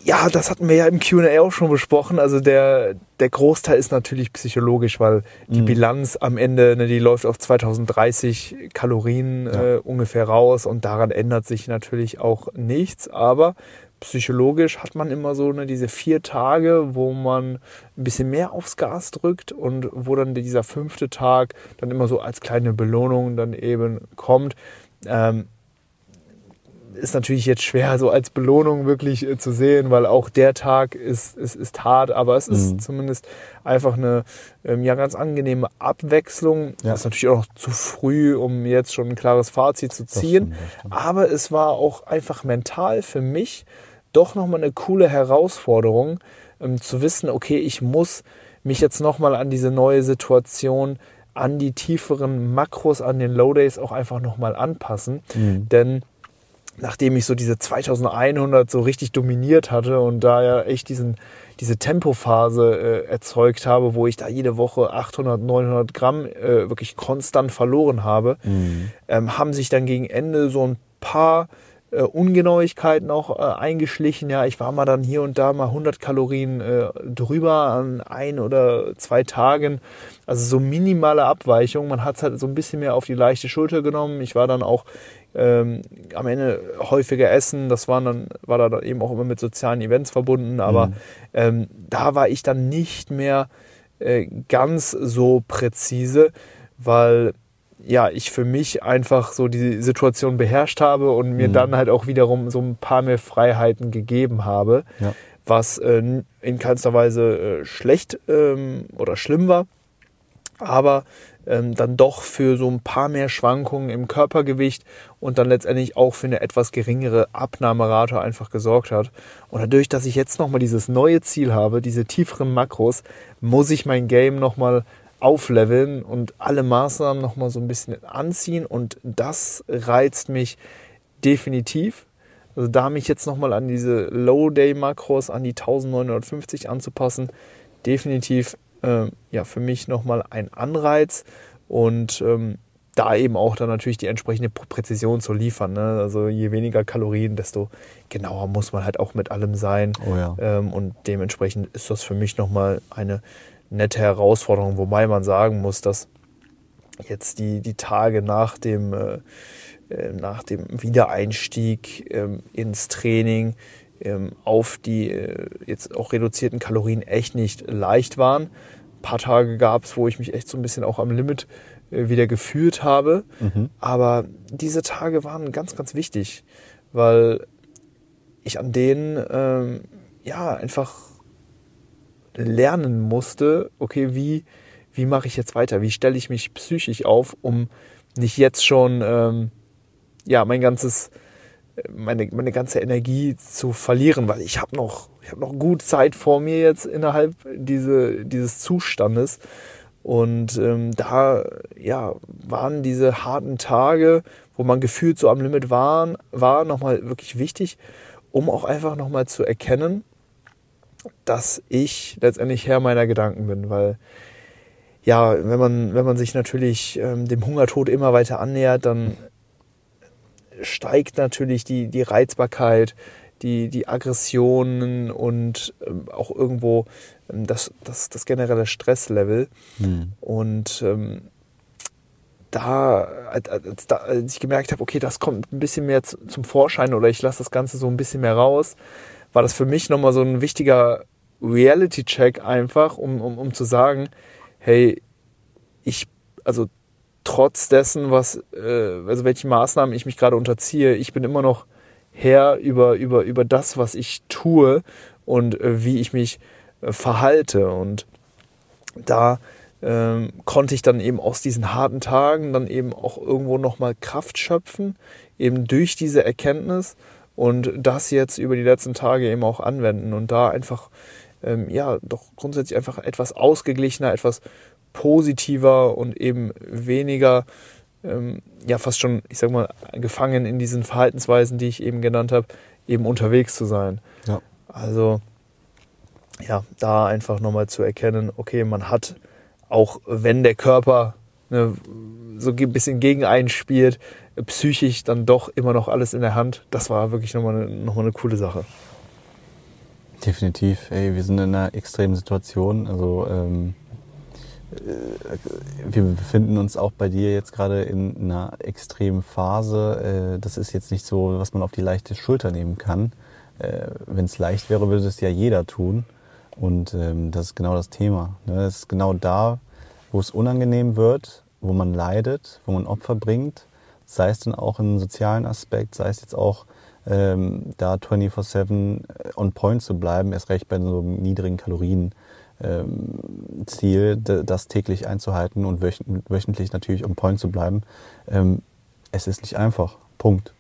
Ja, 0.04 0.30
das 0.30 0.50
hatten 0.50 0.70
wir 0.70 0.76
ja 0.76 0.88
im 0.88 1.00
QA 1.00 1.42
auch 1.42 1.52
schon 1.52 1.70
besprochen. 1.70 2.20
Also 2.20 2.40
der, 2.40 2.96
der 3.20 3.30
Großteil 3.30 3.78
ist 3.78 3.92
natürlich 3.92 4.32
psychologisch, 4.32 5.00
weil 5.00 5.24
die 5.48 5.62
mhm. 5.62 5.66
Bilanz 5.66 6.18
am 6.20 6.38
Ende, 6.38 6.76
ne, 6.78 6.88
die 6.88 7.00
läuft 7.00 7.26
auf 7.26 7.38
2030 7.38 8.70
Kalorien 8.74 9.46
ja. 9.46 9.76
äh, 9.76 9.78
ungefähr 9.78 10.24
raus 10.24 10.66
und 10.66 10.86
daran 10.86 11.12
ändert 11.12 11.46
sich 11.46 11.68
natürlich 11.68 12.20
auch 12.20 12.48
nichts. 12.54 13.10
Aber 13.10 13.56
psychologisch 14.00 14.80
hat 14.80 14.96
man 14.96 15.12
immer 15.12 15.36
so 15.36 15.52
ne, 15.52 15.66
diese 15.66 15.88
vier 15.88 16.22
Tage, 16.22 16.96
wo 16.96 17.14
man 17.14 17.56
ein 17.98 18.04
bisschen 18.04 18.30
mehr 18.30 18.54
aufs 18.54 18.78
Gas 18.78 19.12
drückt 19.12 19.52
und 19.52 19.88
wo 19.92 20.16
dann 20.16 20.34
dieser 20.34 20.64
fünfte 20.64 21.10
Tag 21.10 21.54
dann 21.78 21.92
immer 21.92 22.08
so 22.08 22.20
als 22.20 22.42
kleine 22.42 22.74
Belohnung 22.74 23.36
dann 23.36 23.54
eben 23.54 24.02
kommt. 24.16 24.56
Ähm, 25.06 25.48
ist 27.00 27.14
natürlich 27.14 27.46
jetzt 27.46 27.62
schwer 27.62 27.98
so 27.98 28.10
als 28.10 28.30
Belohnung 28.30 28.86
wirklich 28.86 29.26
äh, 29.26 29.38
zu 29.38 29.52
sehen, 29.52 29.90
weil 29.90 30.06
auch 30.06 30.30
der 30.30 30.54
Tag 30.54 30.96
ist, 30.96 31.38
ist, 31.38 31.56
ist 31.56 31.84
hart, 31.84 32.12
aber 32.12 32.36
es 32.36 32.48
ist 32.48 32.74
mhm. 32.74 32.80
zumindest 32.80 33.28
einfach 33.64 33.94
eine 33.94 34.24
ähm, 34.64 34.84
ja, 34.84 34.96
ganz 34.96 35.16
angenehme 35.16 35.68
Abwechslung. 35.80 36.76
Ja. 36.84 36.92
Das 36.92 37.02
ist 37.02 37.06
natürlich 37.06 37.28
auch 37.30 37.38
noch 37.38 37.54
zu 37.56 37.72
früh, 37.72 38.36
um 38.36 38.66
jetzt 38.66 38.94
schon 38.94 39.10
ein 39.10 39.16
klares 39.16 39.50
Fazit 39.50 39.94
zu 39.94 40.06
ziehen. 40.06 40.52
Das 40.52 40.60
stimmt, 40.60 40.94
das 40.94 41.02
aber 41.06 41.32
es 41.32 41.52
war 41.52 41.70
auch 41.70 42.04
einfach 42.04 42.44
mental 42.44 43.02
für 43.02 43.22
mich 43.22 43.66
doch 44.14 44.36
nochmal 44.36 44.62
eine 44.64 44.72
coole 44.72 45.10
Herausforderung, 45.10 46.20
ähm, 46.62 46.82
zu 46.82 47.02
wissen, 47.02 47.30
okay, 47.30 47.58
ich 47.58 47.82
muss 47.82 48.24
mich 48.64 48.82
jetzt 48.82 49.00
nochmal 49.00 49.36
an 49.36 49.50
diese 49.50 49.72
neue 49.72 50.04
Situation, 50.04 51.00
an 51.34 51.60
die 51.60 51.72
tieferen 51.72 52.54
Makros, 52.54 53.02
an 53.02 53.20
den 53.20 53.32
Low 53.32 53.54
Days 53.54 53.78
auch 53.78 53.92
einfach 53.92 54.20
nochmal 54.20 54.56
anpassen. 54.56 55.22
Mhm. 55.34 55.70
Denn 55.70 56.02
nachdem 56.82 57.16
ich 57.16 57.26
so 57.26 57.36
diese 57.36 57.60
2100 57.60 58.70
so 58.70 58.82
richtig 58.82 59.12
dominiert 59.12 59.72
hatte 59.72 60.00
und 60.00 60.22
da 60.22 60.44
ja 60.44 60.62
echt 60.62 60.90
diesen, 60.90 61.16
diese 61.60 61.78
Tempophase 61.78 63.06
äh, 63.06 63.06
erzeugt 63.06 63.66
habe, 63.66 63.96
wo 63.96 64.08
ich 64.08 64.16
da 64.16 64.28
jede 64.28 64.58
Woche 64.58 64.92
800, 64.92 65.42
900 65.42 65.94
Gramm 65.94 66.26
äh, 66.26 66.70
wirklich 66.70 66.96
konstant 66.96 67.52
verloren 67.52 68.04
habe, 68.04 68.38
mhm. 68.44 68.92
ähm, 69.08 69.38
haben 69.38 69.54
sich 69.54 69.70
dann 69.70 69.86
gegen 69.86 70.06
Ende 70.06 70.50
so 70.50 70.66
ein 70.66 70.78
paar 71.00 71.48
äh, 71.92 72.02
Ungenauigkeiten 72.02 73.10
auch 73.12 73.38
äh, 73.40 73.42
eingeschlichen. 73.42 74.30
Ja, 74.30 74.46
ich 74.46 74.60
war 74.60 74.72
mal 74.72 74.86
dann 74.86 75.04
hier 75.04 75.22
und 75.22 75.38
da 75.38 75.54
mal 75.54 75.68
100 75.68 76.00
Kalorien 76.00 76.62
äh, 76.62 76.90
drüber 77.04 77.54
an 77.54 78.02
ein 78.02 78.40
oder 78.40 78.96
zwei 78.98 79.24
Tagen. 79.24 79.82
Also 80.26 80.46
so 80.46 80.60
minimale 80.60 81.24
Abweichung. 81.24 81.88
Man 81.88 82.04
hat 82.04 82.18
es 82.18 82.24
halt 82.24 82.40
so 82.40 82.48
ein 82.48 82.56
bisschen 82.56 82.80
mehr 82.80 82.96
auf 82.96 83.06
die 83.06 83.14
leichte 83.14 83.50
Schulter 83.50 83.82
genommen. 83.82 84.22
Ich 84.22 84.36
war 84.36 84.48
dann 84.48 84.62
auch 84.62 84.86
ähm, 85.36 85.82
am 86.14 86.28
Ende 86.28 86.62
häufiger 86.80 87.32
essen. 87.32 87.70
Das 87.70 87.88
waren 87.88 88.06
dann, 88.06 88.28
war 88.42 88.58
dann 88.58 88.84
eben 88.84 89.02
auch 89.02 89.12
immer 89.12 89.24
mit 89.24 89.40
sozialen 89.40 89.82
Events 89.82 90.12
verbunden. 90.12 90.60
Aber 90.60 90.88
mhm. 90.88 90.94
ähm, 91.34 91.68
da 91.90 92.16
war 92.16 92.30
ich 92.30 92.44
dann 92.44 92.70
nicht 92.70 93.12
mehr 93.12 93.50
äh, 94.00 94.28
ganz 94.48 94.92
so 94.92 95.44
präzise, 95.48 96.32
weil 96.78 97.34
ja, 97.86 98.10
ich 98.10 98.32
für 98.32 98.46
mich 98.46 98.84
einfach 98.84 99.32
so 99.32 99.48
die 99.48 99.82
Situation 99.82 100.38
beherrscht 100.38 100.82
habe 100.82 101.12
und 101.12 101.32
mir 101.34 101.48
mhm. 101.48 101.54
dann 101.54 101.76
halt 101.76 101.90
auch 101.90 102.08
wiederum 102.08 102.50
so 102.50 102.60
ein 102.60 102.76
paar 102.76 103.02
mehr 103.02 103.18
Freiheiten 103.18 103.92
gegeben 103.92 104.46
habe, 104.46 104.84
ja. 105.00 105.14
was 105.46 105.78
äh, 105.78 106.24
in 106.42 106.60
keinster 106.60 106.94
Weise 106.94 107.62
äh, 107.62 107.66
schlecht 107.66 108.20
ähm, 108.28 108.86
oder 108.98 109.16
schlimm 109.16 109.48
war, 109.48 109.66
aber 110.60 111.04
ähm, 111.48 111.74
dann 111.74 111.96
doch 111.96 112.22
für 112.22 112.58
so 112.58 112.70
ein 112.70 112.82
paar 112.82 113.08
mehr 113.08 113.30
Schwankungen 113.30 113.90
im 113.90 114.08
Körpergewicht 114.08 114.84
und 115.20 115.38
dann 115.38 115.48
letztendlich 115.48 115.96
auch 115.96 116.14
für 116.14 116.28
eine 116.28 116.42
etwas 116.42 116.72
geringere 116.72 117.28
Abnahmerate 117.32 118.20
einfach 118.20 118.50
gesorgt 118.50 118.92
hat. 118.92 119.12
Und 119.50 119.62
dadurch, 119.62 119.88
dass 119.90 120.06
ich 120.06 120.16
jetzt 120.16 120.38
nochmal 120.38 120.60
dieses 120.60 120.90
neue 120.90 121.22
Ziel 121.22 121.54
habe, 121.54 121.82
diese 121.82 122.06
tieferen 122.06 122.54
Makros, 122.54 123.04
muss 123.40 123.72
ich 123.72 123.86
mein 123.86 124.08
Game 124.08 124.38
nochmal 124.38 124.84
aufleveln 125.20 126.04
und 126.04 126.34
alle 126.38 126.64
Maßnahmen 126.64 127.22
nochmal 127.22 127.50
so 127.50 127.60
ein 127.60 127.68
bisschen 127.68 128.04
anziehen 128.04 128.66
und 128.66 128.98
das 129.04 129.64
reizt 129.68 130.30
mich 130.30 130.58
definitiv. 131.24 132.06
Also 132.56 132.68
da 132.70 132.90
mich 132.90 133.08
jetzt 133.08 133.26
nochmal 133.26 133.54
an 133.54 133.68
diese 133.68 134.06
Low-Day-Makros, 134.06 135.30
an 135.30 135.44
die 135.44 135.52
1950 135.52 136.70
anzupassen, 136.70 137.30
definitiv 137.86 138.58
äh, 138.82 139.08
ja, 139.32 139.44
für 139.44 139.60
mich 139.60 139.88
nochmal 139.88 140.24
ein 140.30 140.52
Anreiz 140.54 141.24
und 141.68 142.22
ähm, 142.22 142.58
da 142.96 143.16
eben 143.16 143.38
auch 143.38 143.56
dann 143.56 143.70
natürlich 143.70 143.98
die 143.98 144.08
entsprechende 144.08 144.50
Präzision 144.50 145.22
zu 145.22 145.32
liefern. 145.32 145.74
Ne? 145.74 146.00
Also 146.02 146.28
je 146.28 146.52
weniger 146.52 146.84
Kalorien, 146.84 147.38
desto 147.38 147.70
genauer 148.10 148.48
muss 148.48 148.74
man 148.74 148.84
halt 148.84 149.00
auch 149.00 149.14
mit 149.14 149.32
allem 149.32 149.56
sein. 149.56 149.94
Oh 150.06 150.16
ja. 150.16 150.36
ähm, 150.40 150.74
und 150.74 150.96
dementsprechend 151.08 151.68
ist 151.74 151.90
das 151.90 152.04
für 152.04 152.14
mich 152.14 152.38
nochmal 152.38 152.82
eine 152.90 153.22
nette 153.70 154.00
Herausforderung, 154.00 154.78
wobei 154.78 155.08
man 155.08 155.24
sagen 155.24 155.62
muss, 155.62 155.82
dass 155.82 156.08
jetzt 157.08 157.40
die, 157.40 157.62
die 157.62 157.76
Tage 157.76 158.22
nach 158.22 158.58
dem, 158.58 158.94
äh, 158.94 159.20
äh 159.90 160.14
nach 160.14 160.44
dem 160.44 160.66
Wiedereinstieg 160.70 162.14
ähm, 162.14 162.44
ins 162.54 162.88
Training 162.88 163.56
ähm, 164.02 164.32
auf 164.44 164.78
die 164.78 165.12
äh, 165.12 165.50
jetzt 165.66 165.96
auch 165.96 166.14
reduzierten 166.14 166.60
Kalorien 166.60 167.02
echt 167.02 167.36
nicht 167.36 167.70
leicht 167.70 168.18
waren. 168.18 168.44
Ein 168.44 169.02
paar 169.02 169.20
Tage 169.20 169.58
gab 169.58 169.86
es, 169.86 169.96
wo 169.96 170.08
ich 170.08 170.20
mich 170.20 170.34
echt 170.34 170.48
so 170.48 170.58
ein 170.58 170.62
bisschen 170.62 170.84
auch 170.84 171.00
am 171.00 171.12
Limit 171.12 171.48
äh, 171.92 172.10
wieder 172.10 172.28
gefühlt 172.28 172.84
habe. 172.84 173.24
Mhm. 173.40 173.70
Aber 173.80 174.26
diese 174.52 174.82
Tage 174.82 175.24
waren 175.24 175.52
ganz, 175.52 175.76
ganz 175.76 175.96
wichtig, 175.96 176.44
weil 176.92 177.46
ich 178.44 178.60
an 178.60 178.72
denen 178.72 179.24
ähm, 179.30 179.82
ja 180.24 180.54
einfach 180.56 181.09
lernen 182.36 183.02
musste, 183.02 183.72
okay, 183.80 184.16
wie, 184.16 184.46
wie 184.94 185.06
mache 185.06 185.28
ich 185.28 185.38
jetzt 185.38 185.56
weiter? 185.56 185.82
Wie 185.82 185.92
stelle 185.92 186.18
ich 186.18 186.30
mich 186.30 186.54
psychisch 186.54 187.06
auf, 187.06 187.36
um 187.42 187.70
nicht 188.18 188.38
jetzt 188.38 188.66
schon 188.66 189.02
ähm, 189.04 189.52
ja, 190.26 190.46
mein 190.46 190.62
ganzes, 190.62 191.10
meine, 191.90 192.28
meine 192.32 192.52
ganze 192.52 192.80
Energie 192.80 193.36
zu 193.36 193.74
verlieren, 193.74 194.28
weil 194.28 194.42
ich 194.42 194.60
habe 194.60 194.76
noch, 194.76 195.10
habe 195.30 195.42
noch 195.42 195.54
gut 195.54 195.82
Zeit 195.82 196.16
vor 196.16 196.40
mir 196.40 196.60
jetzt 196.60 196.86
innerhalb 196.86 197.36
diese, 197.56 198.26
dieses 198.26 198.60
Zustandes. 198.60 199.40
Und 200.02 200.58
ähm, 200.58 200.92
da 200.92 201.44
ja, 201.78 202.16
waren 202.28 202.84
diese 202.84 203.26
harten 203.26 203.58
Tage, 203.58 204.24
wo 204.56 204.64
man 204.64 204.80
gefühlt 204.80 205.20
so 205.20 205.30
am 205.30 205.42
Limit 205.42 205.70
waren, 205.70 206.18
war 206.32 206.64
nochmal 206.66 207.08
wirklich 207.08 207.38
wichtig, 207.38 207.78
um 208.32 208.50
auch 208.50 208.64
einfach 208.64 208.96
nochmal 208.96 209.28
zu 209.28 209.44
erkennen, 209.44 210.04
dass 211.26 211.62
ich 211.70 212.18
letztendlich 212.22 212.68
Herr 212.68 212.80
meiner 212.80 213.08
Gedanken 213.08 213.48
bin, 213.48 213.70
weil 213.70 213.98
ja, 215.04 215.34
wenn 215.34 215.60
man, 215.60 215.94
wenn 215.94 216.06
man 216.06 216.18
sich 216.18 216.34
natürlich 216.34 217.00
ähm, 217.00 217.28
dem 217.28 217.46
Hungertod 217.46 217.90
immer 217.90 218.14
weiter 218.14 218.40
annähert, 218.40 218.86
dann 218.86 219.16
steigt 220.62 221.18
natürlich 221.18 221.64
die, 221.64 221.88
die 221.88 222.02
Reizbarkeit, 222.02 222.96
die, 223.42 223.70
die 223.70 223.88
Aggressionen 223.88 225.12
und 225.12 225.74
ähm, 225.86 226.10
auch 226.12 226.32
irgendwo 226.32 226.86
ähm, 227.32 227.48
das, 227.48 227.72
das, 227.84 228.10
das 228.10 228.26
generelle 228.26 228.66
Stresslevel. 228.66 229.48
Hm. 229.78 230.14
Und 230.20 230.82
ähm, 230.86 231.22
da 232.52 233.04
als, 233.30 233.48
als, 233.48 233.90
als, 233.92 234.34
ich 234.34 234.40
gemerkt 234.40 234.72
habe, 234.72 234.82
okay, 234.82 235.00
das 235.00 235.20
kommt 235.20 235.52
ein 235.54 235.60
bisschen 235.60 235.86
mehr 235.86 236.04
zu, 236.04 236.18
zum 236.28 236.44
Vorschein 236.44 236.94
oder 236.94 237.08
ich 237.08 237.22
lasse 237.22 237.38
das 237.40 237.52
Ganze 237.52 237.78
so 237.78 237.88
ein 237.88 237.98
bisschen 237.98 238.22
mehr 238.22 238.36
raus, 238.36 238.76
war 239.34 239.42
das 239.42 239.54
für 239.54 239.66
mich 239.66 239.90
nochmal 239.90 240.14
so 240.14 240.22
ein 240.22 240.42
wichtiger 240.42 241.04
Reality-Check 241.42 242.44
einfach, 242.44 242.98
um, 242.98 243.22
um, 243.22 243.38
um 243.38 243.54
zu 243.54 243.64
sagen, 243.64 244.10
hey, 244.60 245.02
ich, 245.84 246.08
also 246.44 246.68
trotz 247.24 247.70
dessen, 247.70 248.12
was, 248.12 248.44
äh, 248.54 249.02
also 249.08 249.24
welche 249.24 249.48
Maßnahmen 249.48 249.96
ich 249.96 250.06
mich 250.06 250.18
gerade 250.18 250.36
unterziehe, 250.36 250.96
ich 250.96 251.14
bin 251.14 251.24
immer 251.24 251.42
noch 251.42 251.66
Herr 252.12 252.58
über, 252.58 252.96
über, 252.96 253.24
über 253.24 253.46
das, 253.46 253.78
was 253.78 253.96
ich 253.96 254.24
tue 254.30 254.84
und 255.26 255.60
äh, 255.62 255.84
wie 255.86 256.00
ich 256.00 256.12
mich 256.12 256.40
äh, 256.82 256.92
verhalte. 256.92 257.70
Und 257.70 258.08
da 258.96 259.40
ähm, 259.82 260.32
konnte 260.44 260.76
ich 260.76 260.82
dann 260.82 261.00
eben 261.00 261.20
aus 261.20 261.42
diesen 261.42 261.74
harten 261.74 262.02
Tagen 262.02 262.52
dann 262.52 262.68
eben 262.68 262.94
auch 262.94 263.18
irgendwo 263.18 263.58
nochmal 263.58 263.96
Kraft 264.00 264.38
schöpfen, 264.38 264.98
eben 265.38 265.66
durch 265.66 265.96
diese 265.96 266.26
Erkenntnis 266.26 266.98
und 267.40 267.72
das 267.78 268.12
jetzt 268.12 268.38
über 268.38 268.58
die 268.58 268.64
letzten 268.64 268.94
Tage 268.94 269.32
eben 269.32 269.46
auch 269.46 269.62
anwenden 269.62 270.12
und 270.12 270.30
da 270.30 270.50
einfach, 270.50 270.90
ähm, 271.42 271.70
ja, 271.70 271.98
doch 272.02 272.24
grundsätzlich 272.36 272.76
einfach 272.76 272.98
etwas 272.98 273.32
ausgeglichener, 273.32 274.12
etwas 274.12 274.42
positiver 274.92 275.98
und 275.98 276.20
eben 276.20 276.52
weniger, 276.60 277.46
ähm, 278.04 278.42
ja, 278.68 278.78
fast 278.78 279.00
schon, 279.00 279.22
ich 279.30 279.38
sag 279.38 279.52
mal, 279.52 279.70
gefangen 279.94 280.46
in 280.46 280.60
diesen 280.60 280.84
Verhaltensweisen, 280.84 281.58
die 281.58 281.70
ich 281.70 281.82
eben 281.82 282.02
genannt 282.02 282.34
habe, 282.34 282.46
eben 282.90 283.06
unterwegs 283.06 283.56
zu 283.56 283.64
sein. 283.64 284.02
Ja. 284.28 284.42
Also, 284.68 285.22
ja, 286.46 286.66
da 286.78 287.06
einfach 287.06 287.40
nochmal 287.40 287.68
zu 287.68 287.84
erkennen, 287.84 288.34
okay, 288.36 288.66
man 288.66 288.90
hat, 288.90 289.16
auch 289.70 290.02
wenn 290.06 290.44
der 290.44 290.56
Körper 290.56 291.16
ne, 291.50 291.74
so 292.38 292.52
ein 292.52 292.72
bisschen 292.72 293.00
gegen 293.00 293.26
einen 293.26 293.50
spielt, 293.50 294.00
psychisch 294.46 295.04
dann 295.04 295.26
doch 295.26 295.50
immer 295.50 295.74
noch 295.74 295.88
alles 295.88 296.14
in 296.14 296.22
der 296.22 296.36
Hand. 296.36 296.64
Das 296.72 296.90
war 296.90 297.12
wirklich 297.12 297.34
nochmal 297.34 297.64
eine, 297.64 297.70
noch 297.70 297.98
eine 297.98 298.12
coole 298.12 298.38
Sache. 298.38 298.66
Definitiv. 300.26 300.92
Ey, 300.92 301.16
wir 301.16 301.24
sind 301.24 301.38
in 301.40 301.56
einer 301.56 301.74
extremen 301.74 302.16
Situation. 302.16 302.88
Also 302.88 303.28
ähm, 303.30 303.74
äh, 304.72 305.38
wir 305.90 306.04
befinden 306.04 306.58
uns 306.58 306.78
auch 306.78 306.92
bei 306.92 307.10
dir 307.10 307.34
jetzt 307.34 307.54
gerade 307.54 307.84
in 307.84 308.16
einer 308.18 308.54
extremen 308.60 309.24
Phase. 309.24 310.36
Äh, 310.36 310.40
das 310.40 310.58
ist 310.58 310.74
jetzt 310.74 310.92
nicht 310.92 311.06
so, 311.06 311.40
was 311.40 311.54
man 311.54 311.64
auf 311.64 311.72
die 311.72 311.82
leichte 311.82 312.16
Schulter 312.16 312.52
nehmen 312.52 312.78
kann. 312.78 313.14
Äh, 313.60 313.88
Wenn 314.06 314.26
es 314.26 314.38
leicht 314.38 314.70
wäre, 314.70 314.90
würde 314.90 315.06
es 315.06 315.20
ja 315.22 315.30
jeder 315.30 315.66
tun. 315.66 316.06
Und 316.56 316.94
ähm, 316.94 317.32
das 317.32 317.48
ist 317.48 317.56
genau 317.56 317.74
das 317.74 317.90
Thema. 317.90 318.36
Ne? 318.46 318.64
Es 318.64 318.80
ist 318.80 318.90
genau 318.90 319.14
da, 319.14 319.60
wo 320.12 320.20
es 320.20 320.32
unangenehm 320.32 320.96
wird, 320.96 321.44
wo 321.62 321.74
man 321.74 321.94
leidet, 321.94 322.62
wo 322.66 322.72
man 322.72 322.88
Opfer 322.88 323.16
bringt, 323.16 323.66
sei 324.06 324.30
es 324.30 324.40
dann 324.40 324.56
auch 324.56 324.80
im 324.80 325.00
sozialen 325.00 325.46
Aspekt, 325.46 325.96
sei 325.96 326.10
es 326.10 326.22
jetzt 326.22 326.36
auch 326.36 326.66
ähm, 327.06 327.74
da 327.78 327.96
24-7 327.96 329.36
on 329.36 329.52
point 329.52 329.82
zu 329.82 330.00
bleiben, 330.00 330.34
erst 330.34 330.50
recht 330.50 330.68
bei 330.68 330.80
so 330.80 331.00
einem 331.00 331.22
niedrigen 331.22 331.58
Kalorien. 331.58 332.14
Ähm, 332.62 333.20
Ziel, 333.68 334.18
das 334.18 334.68
täglich 334.68 335.08
einzuhalten 335.08 335.64
und 335.64 335.82
wöchentlich 335.82 336.74
natürlich 336.74 337.06
on 337.06 337.16
point 337.16 337.40
zu 337.40 337.50
bleiben. 337.50 337.84
Ähm, 338.28 338.62
es 339.14 339.28
ist 339.28 339.44
nicht 339.44 339.56
einfach. 339.56 339.98
Punkt. 340.18 340.54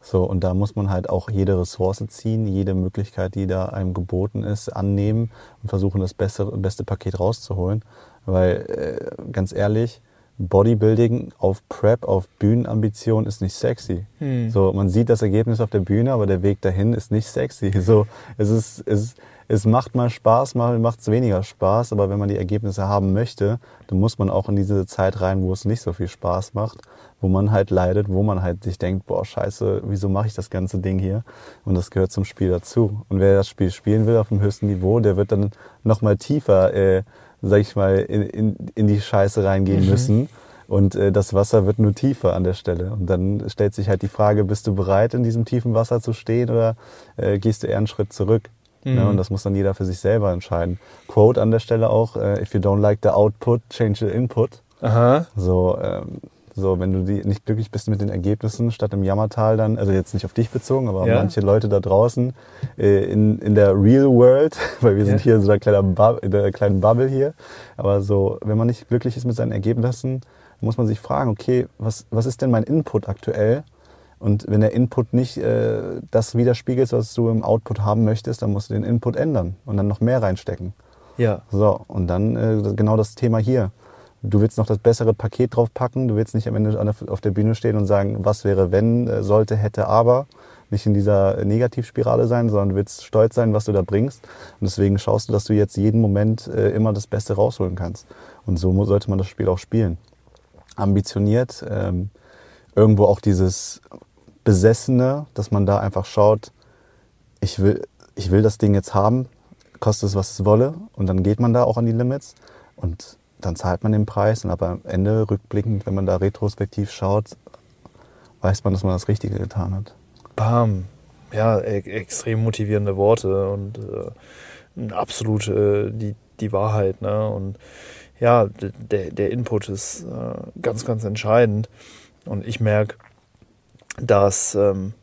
So, 0.00 0.24
und 0.24 0.40
da 0.40 0.52
muss 0.52 0.76
man 0.76 0.90
halt 0.90 1.08
auch 1.08 1.30
jede 1.30 1.58
Ressource 1.58 2.02
ziehen, 2.08 2.46
jede 2.46 2.74
Möglichkeit, 2.74 3.34
die 3.34 3.46
da 3.46 3.66
einem 3.66 3.94
geboten 3.94 4.42
ist, 4.42 4.68
annehmen 4.68 5.30
und 5.62 5.68
versuchen, 5.68 6.00
das 6.00 6.12
beste, 6.12 6.44
beste 6.44 6.84
Paket 6.84 7.18
rauszuholen. 7.18 7.82
Weil, 8.26 9.10
äh, 9.18 9.30
ganz 9.32 9.52
ehrlich, 9.52 10.00
Bodybuilding 10.38 11.32
auf 11.38 11.66
Prep, 11.68 12.04
auf 12.04 12.28
Bühnenambition 12.38 13.26
ist 13.26 13.40
nicht 13.40 13.54
sexy. 13.54 14.04
Hm. 14.18 14.50
So, 14.50 14.72
man 14.72 14.88
sieht 14.88 15.08
das 15.08 15.22
Ergebnis 15.22 15.60
auf 15.60 15.70
der 15.70 15.80
Bühne, 15.80 16.12
aber 16.12 16.26
der 16.26 16.42
Weg 16.42 16.60
dahin 16.60 16.92
ist 16.92 17.12
nicht 17.12 17.26
sexy. 17.26 17.70
So, 17.84 18.06
es 18.36 18.50
ist, 18.50 18.82
es, 18.86 19.14
es 19.46 19.66
macht 19.66 19.94
mal 19.94 20.10
Spaß, 20.10 20.54
mal 20.54 20.78
macht 20.78 21.00
es 21.00 21.10
weniger 21.10 21.42
Spaß, 21.42 21.92
aber 21.92 22.08
wenn 22.08 22.18
man 22.18 22.28
die 22.28 22.36
Ergebnisse 22.36 22.88
haben 22.88 23.12
möchte, 23.12 23.60
dann 23.86 24.00
muss 24.00 24.18
man 24.18 24.30
auch 24.30 24.48
in 24.48 24.56
diese 24.56 24.86
Zeit 24.86 25.20
rein, 25.20 25.42
wo 25.42 25.52
es 25.52 25.64
nicht 25.66 25.82
so 25.82 25.92
viel 25.92 26.08
Spaß 26.08 26.54
macht, 26.54 26.78
wo 27.20 27.28
man 27.28 27.52
halt 27.52 27.70
leidet, 27.70 28.08
wo 28.08 28.22
man 28.22 28.42
halt 28.42 28.64
sich 28.64 28.78
denkt, 28.78 29.06
boah, 29.06 29.24
scheiße, 29.24 29.82
wieso 29.84 30.08
mache 30.08 30.28
ich 30.28 30.34
das 30.34 30.50
ganze 30.50 30.78
Ding 30.78 30.98
hier? 30.98 31.24
Und 31.64 31.74
das 31.74 31.90
gehört 31.90 32.10
zum 32.10 32.24
Spiel 32.24 32.50
dazu. 32.50 33.02
Und 33.08 33.20
wer 33.20 33.36
das 33.36 33.48
Spiel 33.48 33.70
spielen 33.70 34.06
will 34.06 34.16
auf 34.16 34.28
dem 34.28 34.40
höchsten 34.40 34.66
Niveau, 34.66 34.98
der 34.98 35.16
wird 35.16 35.30
dann 35.30 35.50
nochmal 35.84 36.16
tiefer 36.16 36.74
äh, 36.74 37.02
sag 37.44 37.60
ich 37.60 37.76
mal, 37.76 37.98
in, 37.98 38.22
in, 38.22 38.56
in 38.74 38.86
die 38.86 39.00
Scheiße 39.00 39.44
reingehen 39.44 39.84
mhm. 39.84 39.90
müssen. 39.90 40.28
Und 40.66 40.94
äh, 40.94 41.12
das 41.12 41.34
Wasser 41.34 41.66
wird 41.66 41.78
nur 41.78 41.94
tiefer 41.94 42.34
an 42.34 42.44
der 42.44 42.54
Stelle. 42.54 42.92
Und 42.92 43.06
dann 43.06 43.44
stellt 43.48 43.74
sich 43.74 43.88
halt 43.88 44.02
die 44.02 44.08
Frage, 44.08 44.44
bist 44.44 44.66
du 44.66 44.74
bereit, 44.74 45.14
in 45.14 45.22
diesem 45.22 45.44
tiefen 45.44 45.74
Wasser 45.74 46.00
zu 46.00 46.12
stehen 46.12 46.50
oder 46.50 46.76
äh, 47.16 47.38
gehst 47.38 47.62
du 47.62 47.66
eher 47.66 47.78
einen 47.78 47.86
Schritt 47.86 48.12
zurück? 48.12 48.48
Mhm. 48.84 48.96
Ja, 48.96 49.08
und 49.08 49.16
das 49.16 49.30
muss 49.30 49.42
dann 49.42 49.54
jeder 49.54 49.74
für 49.74 49.84
sich 49.84 49.98
selber 49.98 50.32
entscheiden. 50.32 50.78
Quote 51.08 51.40
an 51.40 51.50
der 51.50 51.58
Stelle 51.58 51.90
auch, 51.90 52.16
äh, 52.16 52.40
if 52.40 52.54
you 52.54 52.60
don't 52.60 52.80
like 52.80 53.00
the 53.02 53.10
output, 53.10 53.60
change 53.70 54.06
the 54.06 54.12
input. 54.12 54.62
Aha. 54.80 55.26
So, 55.36 55.78
ähm, 55.82 56.20
so, 56.56 56.78
wenn 56.78 56.92
du 56.92 57.02
die 57.02 57.26
nicht 57.26 57.44
glücklich 57.44 57.70
bist 57.70 57.88
mit 57.88 58.00
den 58.00 58.08
Ergebnissen, 58.08 58.70
statt 58.70 58.92
im 58.92 59.02
Jammertal 59.02 59.56
dann, 59.56 59.76
also 59.76 59.92
jetzt 59.92 60.14
nicht 60.14 60.24
auf 60.24 60.32
dich 60.32 60.50
bezogen, 60.50 60.88
aber 60.88 61.06
ja. 61.06 61.16
manche 61.16 61.40
Leute 61.40 61.68
da 61.68 61.80
draußen 61.80 62.32
äh, 62.78 63.04
in, 63.04 63.40
in 63.40 63.54
der 63.54 63.70
Real 63.80 64.06
World, 64.06 64.56
weil 64.80 64.96
wir 64.96 65.04
sind 65.04 65.20
hier 65.20 65.36
in 65.36 65.42
so 65.42 65.50
einer 65.50 65.58
kleinen, 65.58 65.96
in 66.22 66.30
der 66.30 66.52
kleinen 66.52 66.80
Bubble 66.80 67.08
hier, 67.08 67.34
aber 67.76 68.02
so, 68.02 68.38
wenn 68.44 68.56
man 68.56 68.68
nicht 68.68 68.88
glücklich 68.88 69.16
ist 69.16 69.24
mit 69.24 69.34
seinen 69.34 69.52
Ergebnissen, 69.52 70.20
muss 70.60 70.78
man 70.78 70.86
sich 70.86 71.00
fragen, 71.00 71.30
okay, 71.30 71.66
was, 71.78 72.06
was 72.10 72.26
ist 72.26 72.40
denn 72.40 72.50
mein 72.50 72.62
Input 72.62 73.08
aktuell? 73.08 73.64
Und 74.20 74.46
wenn 74.48 74.60
der 74.60 74.72
Input 74.72 75.12
nicht 75.12 75.36
äh, 75.36 76.00
das 76.10 76.36
widerspiegelt, 76.36 76.92
was 76.92 77.14
du 77.14 77.28
im 77.28 77.42
Output 77.42 77.80
haben 77.80 78.04
möchtest, 78.04 78.42
dann 78.42 78.52
musst 78.52 78.70
du 78.70 78.74
den 78.74 78.84
Input 78.84 79.16
ändern 79.16 79.56
und 79.66 79.76
dann 79.76 79.88
noch 79.88 80.00
mehr 80.00 80.22
reinstecken. 80.22 80.72
Ja. 81.18 81.42
So, 81.50 81.80
und 81.88 82.06
dann 82.06 82.36
äh, 82.36 82.74
genau 82.74 82.96
das 82.96 83.16
Thema 83.16 83.38
hier 83.38 83.72
du 84.24 84.40
willst 84.40 84.58
noch 84.58 84.66
das 84.66 84.78
bessere 84.78 85.12
Paket 85.12 85.54
draufpacken, 85.54 86.08
du 86.08 86.16
willst 86.16 86.34
nicht 86.34 86.48
am 86.48 86.56
Ende 86.56 86.94
auf 87.08 87.20
der 87.20 87.30
Bühne 87.30 87.54
stehen 87.54 87.76
und 87.76 87.86
sagen, 87.86 88.24
was 88.24 88.44
wäre, 88.44 88.72
wenn, 88.72 89.06
äh, 89.06 89.22
sollte, 89.22 89.56
hätte, 89.56 89.86
aber. 89.86 90.26
Nicht 90.70 90.86
in 90.86 90.94
dieser 90.94 91.44
Negativspirale 91.44 92.26
sein, 92.26 92.48
sondern 92.48 92.70
du 92.70 92.74
willst 92.74 93.04
stolz 93.04 93.34
sein, 93.34 93.52
was 93.52 93.66
du 93.66 93.72
da 93.72 93.82
bringst. 93.82 94.24
Und 94.60 94.64
deswegen 94.66 94.98
schaust 94.98 95.28
du, 95.28 95.32
dass 95.32 95.44
du 95.44 95.52
jetzt 95.52 95.76
jeden 95.76 96.00
Moment 96.00 96.48
äh, 96.48 96.70
immer 96.70 96.92
das 96.92 97.06
Beste 97.06 97.34
rausholen 97.34 97.76
kannst. 97.76 98.06
Und 98.46 98.56
so 98.56 98.84
sollte 98.84 99.10
man 99.10 99.18
das 99.18 99.28
Spiel 99.28 99.48
auch 99.48 99.58
spielen. 99.58 99.98
Ambitioniert, 100.74 101.64
ähm, 101.68 102.10
irgendwo 102.74 103.04
auch 103.04 103.20
dieses 103.20 103.82
Besessene, 104.42 105.26
dass 105.34 105.50
man 105.50 105.66
da 105.66 105.78
einfach 105.78 106.06
schaut, 106.06 106.50
ich 107.40 107.60
will, 107.60 107.82
ich 108.14 108.30
will 108.30 108.42
das 108.42 108.58
Ding 108.58 108.74
jetzt 108.74 108.94
haben, 108.94 109.28
kostet 109.80 110.08
es, 110.08 110.14
was 110.14 110.32
es 110.32 110.44
wolle. 110.44 110.74
Und 110.94 111.06
dann 111.06 111.22
geht 111.22 111.40
man 111.40 111.52
da 111.52 111.62
auch 111.62 111.76
an 111.76 111.86
die 111.86 111.92
Limits. 111.92 112.34
Und 112.74 113.18
dann 113.44 113.56
zahlt 113.56 113.82
man 113.82 113.92
den 113.92 114.06
Preis 114.06 114.44
und 114.44 114.50
aber 114.50 114.68
am 114.68 114.80
Ende, 114.84 115.28
rückblickend, 115.30 115.86
wenn 115.86 115.94
man 115.94 116.06
da 116.06 116.16
retrospektiv 116.16 116.90
schaut, 116.90 117.36
weiß 118.40 118.64
man, 118.64 118.72
dass 118.72 118.82
man 118.82 118.92
das 118.92 119.08
Richtige 119.08 119.38
getan 119.38 119.74
hat. 119.74 119.94
Bam. 120.36 120.84
Ja, 121.32 121.58
e 121.58 121.78
extrem 121.80 122.42
motivierende 122.42 122.96
Worte 122.96 123.50
und 123.50 123.78
äh, 123.78 124.92
absolut 124.92 125.48
äh, 125.48 125.90
die, 125.90 126.14
die 126.40 126.52
Wahrheit. 126.52 127.02
Ne? 127.02 127.28
Und 127.28 127.58
ja, 128.20 128.46
der, 128.46 129.10
der 129.10 129.30
Input 129.30 129.68
ist 129.68 130.04
äh, 130.04 130.60
ganz, 130.62 130.84
ganz 130.84 131.04
entscheidend. 131.04 131.68
Und 132.24 132.46
ich 132.46 132.60
merke, 132.60 132.96
dass 133.96 134.54
ähm, 134.54 134.94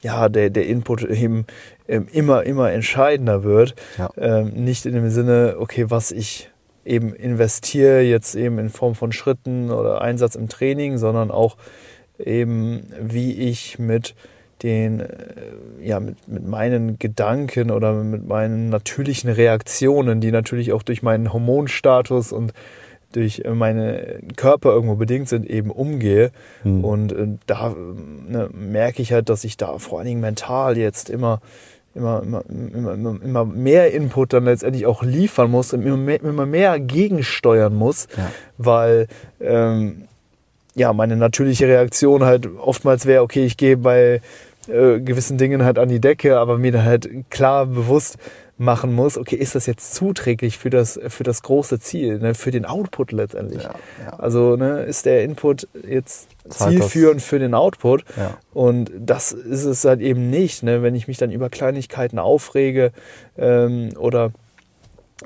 ja, 0.00 0.28
der, 0.28 0.50
der 0.50 0.66
Input 0.66 1.02
eben 1.02 1.46
ähm, 1.88 2.06
immer, 2.12 2.44
immer 2.44 2.70
entscheidender 2.70 3.42
wird. 3.42 3.74
Ja. 3.96 4.10
Ähm, 4.16 4.50
nicht 4.50 4.84
in 4.84 4.92
dem 4.92 5.08
Sinne, 5.10 5.56
okay, 5.58 5.86
was 5.88 6.10
ich 6.10 6.50
eben 6.84 7.14
investiere, 7.14 8.02
jetzt 8.02 8.34
eben 8.34 8.58
in 8.58 8.70
Form 8.70 8.94
von 8.94 9.12
Schritten 9.12 9.70
oder 9.70 10.00
Einsatz 10.00 10.34
im 10.34 10.48
Training, 10.48 10.98
sondern 10.98 11.30
auch 11.30 11.56
eben, 12.18 12.84
wie 13.00 13.32
ich 13.32 13.78
mit 13.78 14.14
den, 14.62 15.00
äh, 15.00 15.06
ja, 15.82 16.00
mit, 16.00 16.28
mit 16.28 16.46
meinen 16.46 16.98
Gedanken 16.98 17.70
oder 17.70 17.92
mit 17.92 18.26
meinen 18.26 18.70
natürlichen 18.70 19.30
Reaktionen, 19.30 20.20
die 20.20 20.30
natürlich 20.30 20.72
auch 20.72 20.82
durch 20.82 21.02
meinen 21.02 21.32
Hormonstatus 21.32 22.32
und 22.32 22.52
durch 23.12 23.42
meinen 23.46 24.34
Körper 24.36 24.70
irgendwo 24.70 24.96
bedingt 24.96 25.28
sind, 25.28 25.48
eben 25.48 25.70
umgehe. 25.70 26.32
Mhm. 26.64 26.84
Und 26.84 27.12
äh, 27.12 27.28
da 27.46 27.74
ne, 27.74 28.48
merke 28.52 29.02
ich 29.02 29.12
halt, 29.12 29.28
dass 29.28 29.44
ich 29.44 29.56
da 29.56 29.78
vor 29.78 29.98
allen 29.98 30.08
Dingen 30.08 30.20
mental 30.20 30.76
jetzt 30.76 31.10
immer 31.10 31.40
immer, 31.94 32.22
immer, 32.22 32.42
immer, 32.48 33.22
immer 33.22 33.44
mehr 33.44 33.92
Input 33.92 34.32
dann 34.32 34.44
letztendlich 34.44 34.86
auch 34.86 35.02
liefern 35.02 35.50
muss, 35.50 35.72
immer 35.72 35.96
mehr, 35.96 36.22
immer 36.22 36.46
mehr 36.46 36.80
gegensteuern 36.80 37.74
muss, 37.74 38.08
ja. 38.16 38.30
weil 38.58 39.06
ähm, 39.40 40.04
ja 40.74 40.92
meine 40.92 41.16
natürliche 41.16 41.66
Reaktion 41.68 42.24
halt 42.24 42.48
oftmals 42.58 43.06
wäre, 43.06 43.22
okay, 43.22 43.44
ich 43.44 43.56
gehe 43.56 43.76
bei 43.76 44.20
äh, 44.68 45.00
gewissen 45.00 45.38
Dingen 45.38 45.64
halt 45.64 45.78
an 45.78 45.88
die 45.88 46.00
Decke, 46.00 46.38
aber 46.38 46.58
mir 46.58 46.72
dann 46.72 46.84
halt 46.84 47.08
klar 47.30 47.66
bewusst 47.66 48.18
machen 48.56 48.92
muss, 48.92 49.18
okay, 49.18 49.36
ist 49.36 49.54
das 49.54 49.66
jetzt 49.66 49.94
zuträglich 49.94 50.58
für 50.58 50.70
das, 50.70 50.98
für 51.08 51.24
das 51.24 51.42
große 51.42 51.80
Ziel, 51.80 52.18
ne, 52.18 52.34
für 52.34 52.52
den 52.52 52.64
Output 52.64 53.10
letztendlich. 53.10 53.64
Ja, 53.64 53.74
ja. 54.04 54.18
Also 54.18 54.56
ne, 54.56 54.82
ist 54.84 55.06
der 55.06 55.24
Input 55.24 55.66
jetzt 55.86 56.28
zielführend 56.48 57.20
für 57.20 57.38
den 57.38 57.54
Output. 57.54 58.04
Ja. 58.16 58.38
Und 58.52 58.92
das 58.96 59.32
ist 59.32 59.64
es 59.64 59.84
halt 59.84 60.00
eben 60.00 60.30
nicht, 60.30 60.62
ne, 60.62 60.82
wenn 60.82 60.94
ich 60.94 61.08
mich 61.08 61.18
dann 61.18 61.32
über 61.32 61.50
Kleinigkeiten 61.50 62.18
aufrege 62.18 62.92
ähm, 63.36 63.90
oder, 63.98 64.30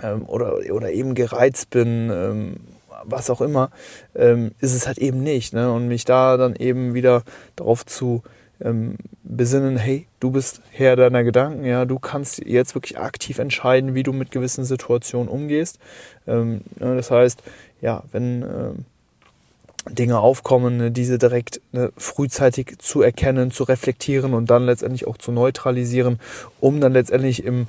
ähm, 0.02 0.25
oder, 0.26 0.58
oder 0.70 0.90
eben 0.90 1.14
gereizt 1.14 1.70
bin. 1.70 2.11
Ähm, 2.11 2.56
was 3.04 3.30
auch 3.30 3.40
immer, 3.40 3.70
ähm, 4.14 4.52
ist 4.61 4.75
es 4.75 4.87
halt 4.87 4.99
eben 4.99 5.23
nicht. 5.23 5.52
Ne? 5.52 5.73
Und 5.73 5.88
mich 5.88 6.04
da 6.04 6.37
dann 6.37 6.56
eben 6.56 6.94
wieder 6.94 7.23
darauf 7.56 7.87
zu 7.87 8.23
ähm, 8.60 8.96
besinnen, 9.22 9.76
hey, 9.76 10.06
du 10.20 10.30
bist 10.30 10.60
Herr 10.70 10.96
deiner 10.96 11.24
Gedanken, 11.24 11.64
ja, 11.64 11.84
du 11.84 11.98
kannst 11.98 12.44
jetzt 12.44 12.74
wirklich 12.74 12.98
aktiv 12.98 13.38
entscheiden, 13.38 13.94
wie 13.94 14.02
du 14.02 14.12
mit 14.12 14.30
gewissen 14.30 14.64
Situationen 14.64 15.28
umgehst. 15.28 15.78
Ähm, 16.26 16.62
ne, 16.78 16.96
das 16.96 17.10
heißt, 17.10 17.42
ja, 17.80 18.02
wenn 18.12 18.42
ähm, 18.42 18.84
Dinge 19.90 20.18
aufkommen, 20.18 20.76
ne, 20.76 20.90
diese 20.90 21.18
direkt 21.18 21.60
ne, 21.72 21.92
frühzeitig 21.96 22.78
zu 22.78 23.02
erkennen, 23.02 23.50
zu 23.50 23.64
reflektieren 23.64 24.34
und 24.34 24.50
dann 24.50 24.66
letztendlich 24.66 25.06
auch 25.06 25.18
zu 25.18 25.32
neutralisieren, 25.32 26.18
um 26.60 26.80
dann 26.80 26.92
letztendlich 26.92 27.44
im 27.44 27.68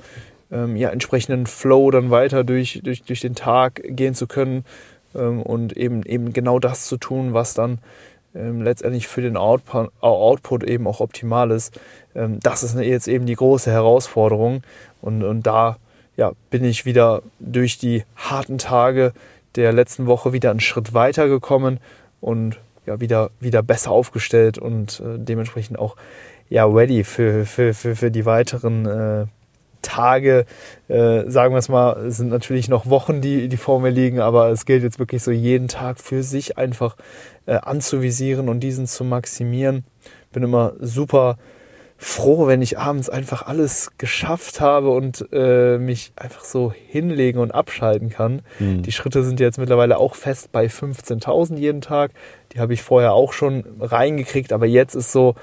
ähm, 0.50 0.76
ja, 0.76 0.90
entsprechenden 0.90 1.46
Flow 1.46 1.90
dann 1.90 2.10
weiter 2.10 2.44
durch, 2.44 2.80
durch, 2.82 3.02
durch 3.02 3.20
den 3.20 3.34
Tag 3.34 3.80
gehen 3.84 4.14
zu 4.14 4.26
können 4.26 4.64
ähm, 5.14 5.42
und 5.42 5.76
eben, 5.76 6.02
eben 6.02 6.32
genau 6.32 6.58
das 6.58 6.86
zu 6.86 6.96
tun, 6.96 7.32
was 7.32 7.54
dann 7.54 7.78
ähm, 8.34 8.62
letztendlich 8.62 9.08
für 9.08 9.22
den 9.22 9.36
Output, 9.36 9.90
Output 10.00 10.64
eben 10.64 10.86
auch 10.86 11.00
optimal 11.00 11.50
ist. 11.50 11.78
Ähm, 12.14 12.38
das 12.40 12.62
ist 12.62 12.78
jetzt 12.78 13.08
eben 13.08 13.26
die 13.26 13.36
große 13.36 13.70
Herausforderung 13.70 14.62
und, 15.00 15.22
und 15.22 15.46
da 15.46 15.78
ja, 16.16 16.32
bin 16.50 16.64
ich 16.64 16.84
wieder 16.84 17.22
durch 17.38 17.78
die 17.78 18.04
harten 18.16 18.58
Tage 18.58 19.12
der 19.56 19.72
letzten 19.72 20.06
Woche 20.06 20.32
wieder 20.32 20.50
einen 20.50 20.60
Schritt 20.60 20.94
weiter 20.94 21.28
gekommen 21.28 21.80
und 22.20 22.60
ja, 22.86 23.00
wieder, 23.00 23.30
wieder 23.40 23.62
besser 23.62 23.90
aufgestellt 23.90 24.58
und 24.58 25.00
äh, 25.00 25.18
dementsprechend 25.18 25.78
auch 25.78 25.96
ja, 26.48 26.66
ready 26.66 27.04
für, 27.04 27.46
für, 27.46 27.74
für, 27.74 27.96
für 27.96 28.10
die 28.10 28.26
weiteren 28.26 28.86
äh, 28.86 29.26
Tage, 29.82 30.46
äh, 30.88 31.28
sagen 31.28 31.54
wir 31.54 31.58
es 31.58 31.68
mal, 31.68 32.06
es 32.06 32.16
sind 32.16 32.30
natürlich 32.30 32.68
noch 32.68 32.86
Wochen, 32.86 33.20
die, 33.20 33.48
die 33.48 33.56
vor 33.56 33.80
mir 33.80 33.90
liegen, 33.90 34.20
aber 34.20 34.48
es 34.50 34.66
gilt 34.66 34.82
jetzt 34.82 34.98
wirklich 34.98 35.22
so 35.22 35.30
jeden 35.30 35.68
Tag 35.68 36.00
für 36.00 36.22
sich 36.22 36.58
einfach 36.58 36.96
äh, 37.46 37.54
anzuvisieren 37.54 38.48
und 38.48 38.60
diesen 38.60 38.86
zu 38.86 39.04
maximieren. 39.04 39.84
Bin 40.32 40.42
immer 40.42 40.74
super 40.80 41.38
froh, 42.02 42.46
wenn 42.46 42.62
ich 42.62 42.78
abends 42.78 43.10
einfach 43.10 43.46
alles 43.46 43.90
geschafft 43.98 44.62
habe 44.62 44.88
und 44.88 45.26
äh, 45.32 45.76
mich 45.76 46.12
einfach 46.16 46.44
so 46.44 46.72
hinlegen 46.72 47.38
und 47.38 47.50
abschalten 47.50 48.08
kann. 48.08 48.40
Mhm. 48.58 48.82
Die 48.82 48.92
Schritte 48.92 49.22
sind 49.22 49.38
jetzt 49.38 49.58
mittlerweile 49.58 49.98
auch 49.98 50.14
fest 50.14 50.50
bei 50.50 50.64
15.000 50.66 51.58
jeden 51.58 51.82
Tag. 51.82 52.12
Die 52.52 52.60
habe 52.60 52.72
ich 52.72 52.82
vorher 52.82 53.12
auch 53.12 53.34
schon 53.34 53.64
reingekriegt, 53.78 54.54
aber 54.54 54.64
jetzt 54.64 54.94
ist 54.94 55.12
so, 55.12 55.34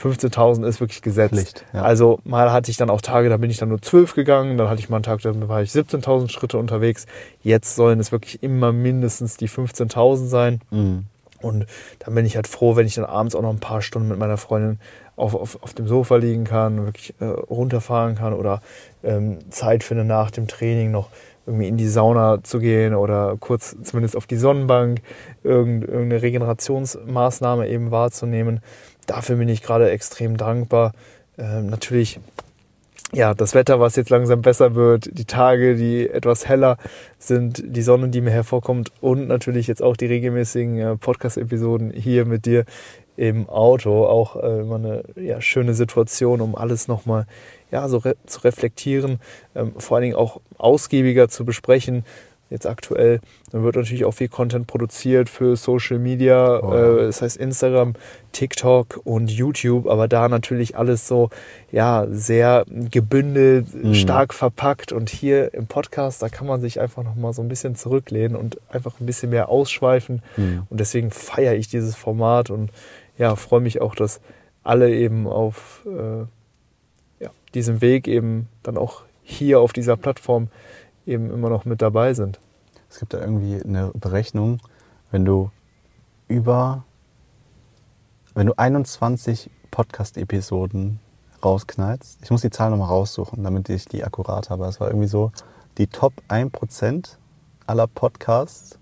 15.000 0.00 0.66
ist 0.66 0.80
wirklich 0.80 1.02
gesetzt. 1.02 1.34
Pflicht, 1.34 1.64
ja. 1.72 1.82
Also 1.82 2.18
mal 2.24 2.52
hatte 2.52 2.70
ich 2.70 2.76
dann 2.76 2.90
auch 2.90 3.00
Tage, 3.00 3.28
da 3.28 3.36
bin 3.36 3.50
ich 3.50 3.58
dann 3.58 3.68
nur 3.68 3.80
12 3.80 4.14
gegangen, 4.14 4.58
dann 4.58 4.68
hatte 4.68 4.80
ich 4.80 4.88
mal 4.88 4.96
einen 4.96 5.04
Tag, 5.04 5.22
da 5.22 5.48
war 5.48 5.62
ich 5.62 5.70
17.000 5.70 6.30
Schritte 6.30 6.58
unterwegs. 6.58 7.06
Jetzt 7.42 7.76
sollen 7.76 8.00
es 8.00 8.12
wirklich 8.12 8.42
immer 8.42 8.72
mindestens 8.72 9.36
die 9.36 9.48
15.000 9.48 10.26
sein. 10.26 10.60
Mhm. 10.70 11.06
Und 11.40 11.66
dann 11.98 12.14
bin 12.14 12.24
ich 12.24 12.36
halt 12.36 12.48
froh, 12.48 12.74
wenn 12.74 12.86
ich 12.86 12.94
dann 12.94 13.04
abends 13.04 13.34
auch 13.34 13.42
noch 13.42 13.50
ein 13.50 13.60
paar 13.60 13.82
Stunden 13.82 14.08
mit 14.08 14.18
meiner 14.18 14.38
Freundin 14.38 14.78
auf, 15.16 15.34
auf, 15.34 15.62
auf 15.62 15.74
dem 15.74 15.86
Sofa 15.86 16.16
liegen 16.16 16.44
kann, 16.44 16.84
wirklich 16.86 17.14
äh, 17.20 17.26
runterfahren 17.26 18.16
kann 18.16 18.32
oder 18.32 18.62
ähm, 19.02 19.38
Zeit 19.50 19.84
finde 19.84 20.04
nach 20.04 20.30
dem 20.30 20.48
Training 20.48 20.90
noch 20.90 21.10
irgendwie 21.46 21.68
in 21.68 21.76
die 21.76 21.88
Sauna 21.88 22.42
zu 22.42 22.58
gehen 22.58 22.94
oder 22.94 23.36
kurz 23.38 23.76
zumindest 23.82 24.16
auf 24.16 24.26
die 24.26 24.36
Sonnenbank 24.36 25.00
irgendeine 25.42 26.22
Regenerationsmaßnahme 26.22 27.68
eben 27.68 27.90
wahrzunehmen 27.90 28.60
dafür 29.06 29.36
bin 29.36 29.48
ich 29.48 29.62
gerade 29.62 29.90
extrem 29.90 30.36
dankbar. 30.36 30.92
Ähm, 31.38 31.66
natürlich, 31.66 32.20
ja, 33.14 33.34
das 33.34 33.54
Wetter, 33.54 33.80
was 33.80 33.96
jetzt 33.96 34.10
langsam 34.10 34.42
besser 34.42 34.74
wird, 34.74 35.08
die 35.16 35.24
Tage, 35.24 35.76
die 35.76 36.08
etwas 36.08 36.48
heller 36.48 36.76
sind, 37.18 37.62
die 37.64 37.82
Sonne, 37.82 38.08
die 38.08 38.20
mir 38.20 38.30
hervorkommt 38.30 38.92
und 39.00 39.28
natürlich 39.28 39.66
jetzt 39.66 39.82
auch 39.82 39.96
die 39.96 40.06
regelmäßigen 40.06 40.78
äh, 40.78 40.96
Podcast-Episoden 40.96 41.92
hier 41.92 42.24
mit 42.24 42.46
dir 42.46 42.64
im 43.16 43.48
Auto. 43.48 44.06
Auch 44.06 44.36
äh, 44.36 44.60
immer 44.60 44.76
eine 44.76 45.04
ja, 45.16 45.40
schöne 45.40 45.74
Situation, 45.74 46.40
um 46.40 46.56
alles 46.56 46.88
nochmal 46.88 47.26
ja, 47.70 47.88
so 47.88 47.98
re 47.98 48.16
zu 48.26 48.40
reflektieren, 48.40 49.20
ähm, 49.54 49.72
vor 49.78 49.96
allen 49.96 50.02
Dingen 50.02 50.16
auch 50.16 50.40
ausgiebiger 50.58 51.28
zu 51.28 51.44
besprechen 51.44 52.04
jetzt 52.50 52.66
aktuell. 52.66 53.20
Dann 53.50 53.64
wird 53.64 53.76
natürlich 53.76 54.04
auch 54.04 54.12
viel 54.12 54.28
Content 54.28 54.66
produziert 54.66 55.28
für 55.28 55.56
Social 55.56 55.98
Media, 55.98 56.60
oh. 56.62 56.72
äh, 56.72 57.06
das 57.06 57.22
heißt 57.22 57.36
Instagram, 57.36 57.94
TikTok 58.32 59.00
und 59.04 59.30
YouTube, 59.30 59.86
aber 59.86 60.08
da 60.08 60.28
natürlich 60.28 60.76
alles 60.76 61.08
so, 61.08 61.30
ja, 61.72 62.06
sehr 62.10 62.64
gebündelt, 62.68 63.74
mhm. 63.74 63.94
stark 63.94 64.34
verpackt 64.34 64.92
und 64.92 65.10
hier 65.10 65.54
im 65.54 65.66
Podcast, 65.66 66.22
da 66.22 66.28
kann 66.28 66.46
man 66.46 66.60
sich 66.60 66.80
einfach 66.80 67.02
nochmal 67.02 67.32
so 67.32 67.42
ein 67.42 67.48
bisschen 67.48 67.76
zurücklehnen 67.76 68.36
und 68.36 68.58
einfach 68.70 69.00
ein 69.00 69.06
bisschen 69.06 69.30
mehr 69.30 69.48
ausschweifen 69.48 70.22
mhm. 70.36 70.62
und 70.68 70.80
deswegen 70.80 71.10
feiere 71.10 71.54
ich 71.54 71.68
dieses 71.68 71.96
Format 71.96 72.50
und 72.50 72.70
ja, 73.18 73.36
freue 73.36 73.60
mich 73.60 73.80
auch, 73.80 73.94
dass 73.94 74.20
alle 74.64 74.92
eben 74.94 75.26
auf 75.26 75.82
äh, 75.86 77.22
ja, 77.22 77.30
diesem 77.54 77.80
Weg 77.80 78.08
eben 78.08 78.48
dann 78.62 78.76
auch 78.76 79.02
hier 79.22 79.60
auf 79.60 79.72
dieser 79.72 79.96
Plattform 79.96 80.48
eben 81.06 81.30
immer 81.30 81.48
noch 81.48 81.64
mit 81.64 81.82
dabei 81.82 82.14
sind. 82.14 82.40
Es 82.90 82.98
gibt 82.98 83.14
da 83.14 83.20
irgendwie 83.20 83.62
eine 83.62 83.90
Berechnung, 83.94 84.60
wenn 85.10 85.24
du 85.24 85.50
über, 86.28 86.84
wenn 88.34 88.46
du 88.46 88.54
21 88.56 89.50
Podcast-Episoden 89.70 91.00
rausknallst, 91.44 92.20
ich 92.22 92.30
muss 92.30 92.42
die 92.42 92.50
Zahl 92.50 92.70
nochmal 92.70 92.88
raussuchen, 92.88 93.42
damit 93.42 93.68
ich 93.68 93.84
die 93.86 94.04
akkurat 94.04 94.50
habe. 94.50 94.64
Es 94.66 94.80
war 94.80 94.88
irgendwie 94.88 95.08
so, 95.08 95.32
die 95.78 95.88
Top 95.88 96.12
1% 96.28 97.16
aller 97.66 97.86
Podcasts, 97.86 98.78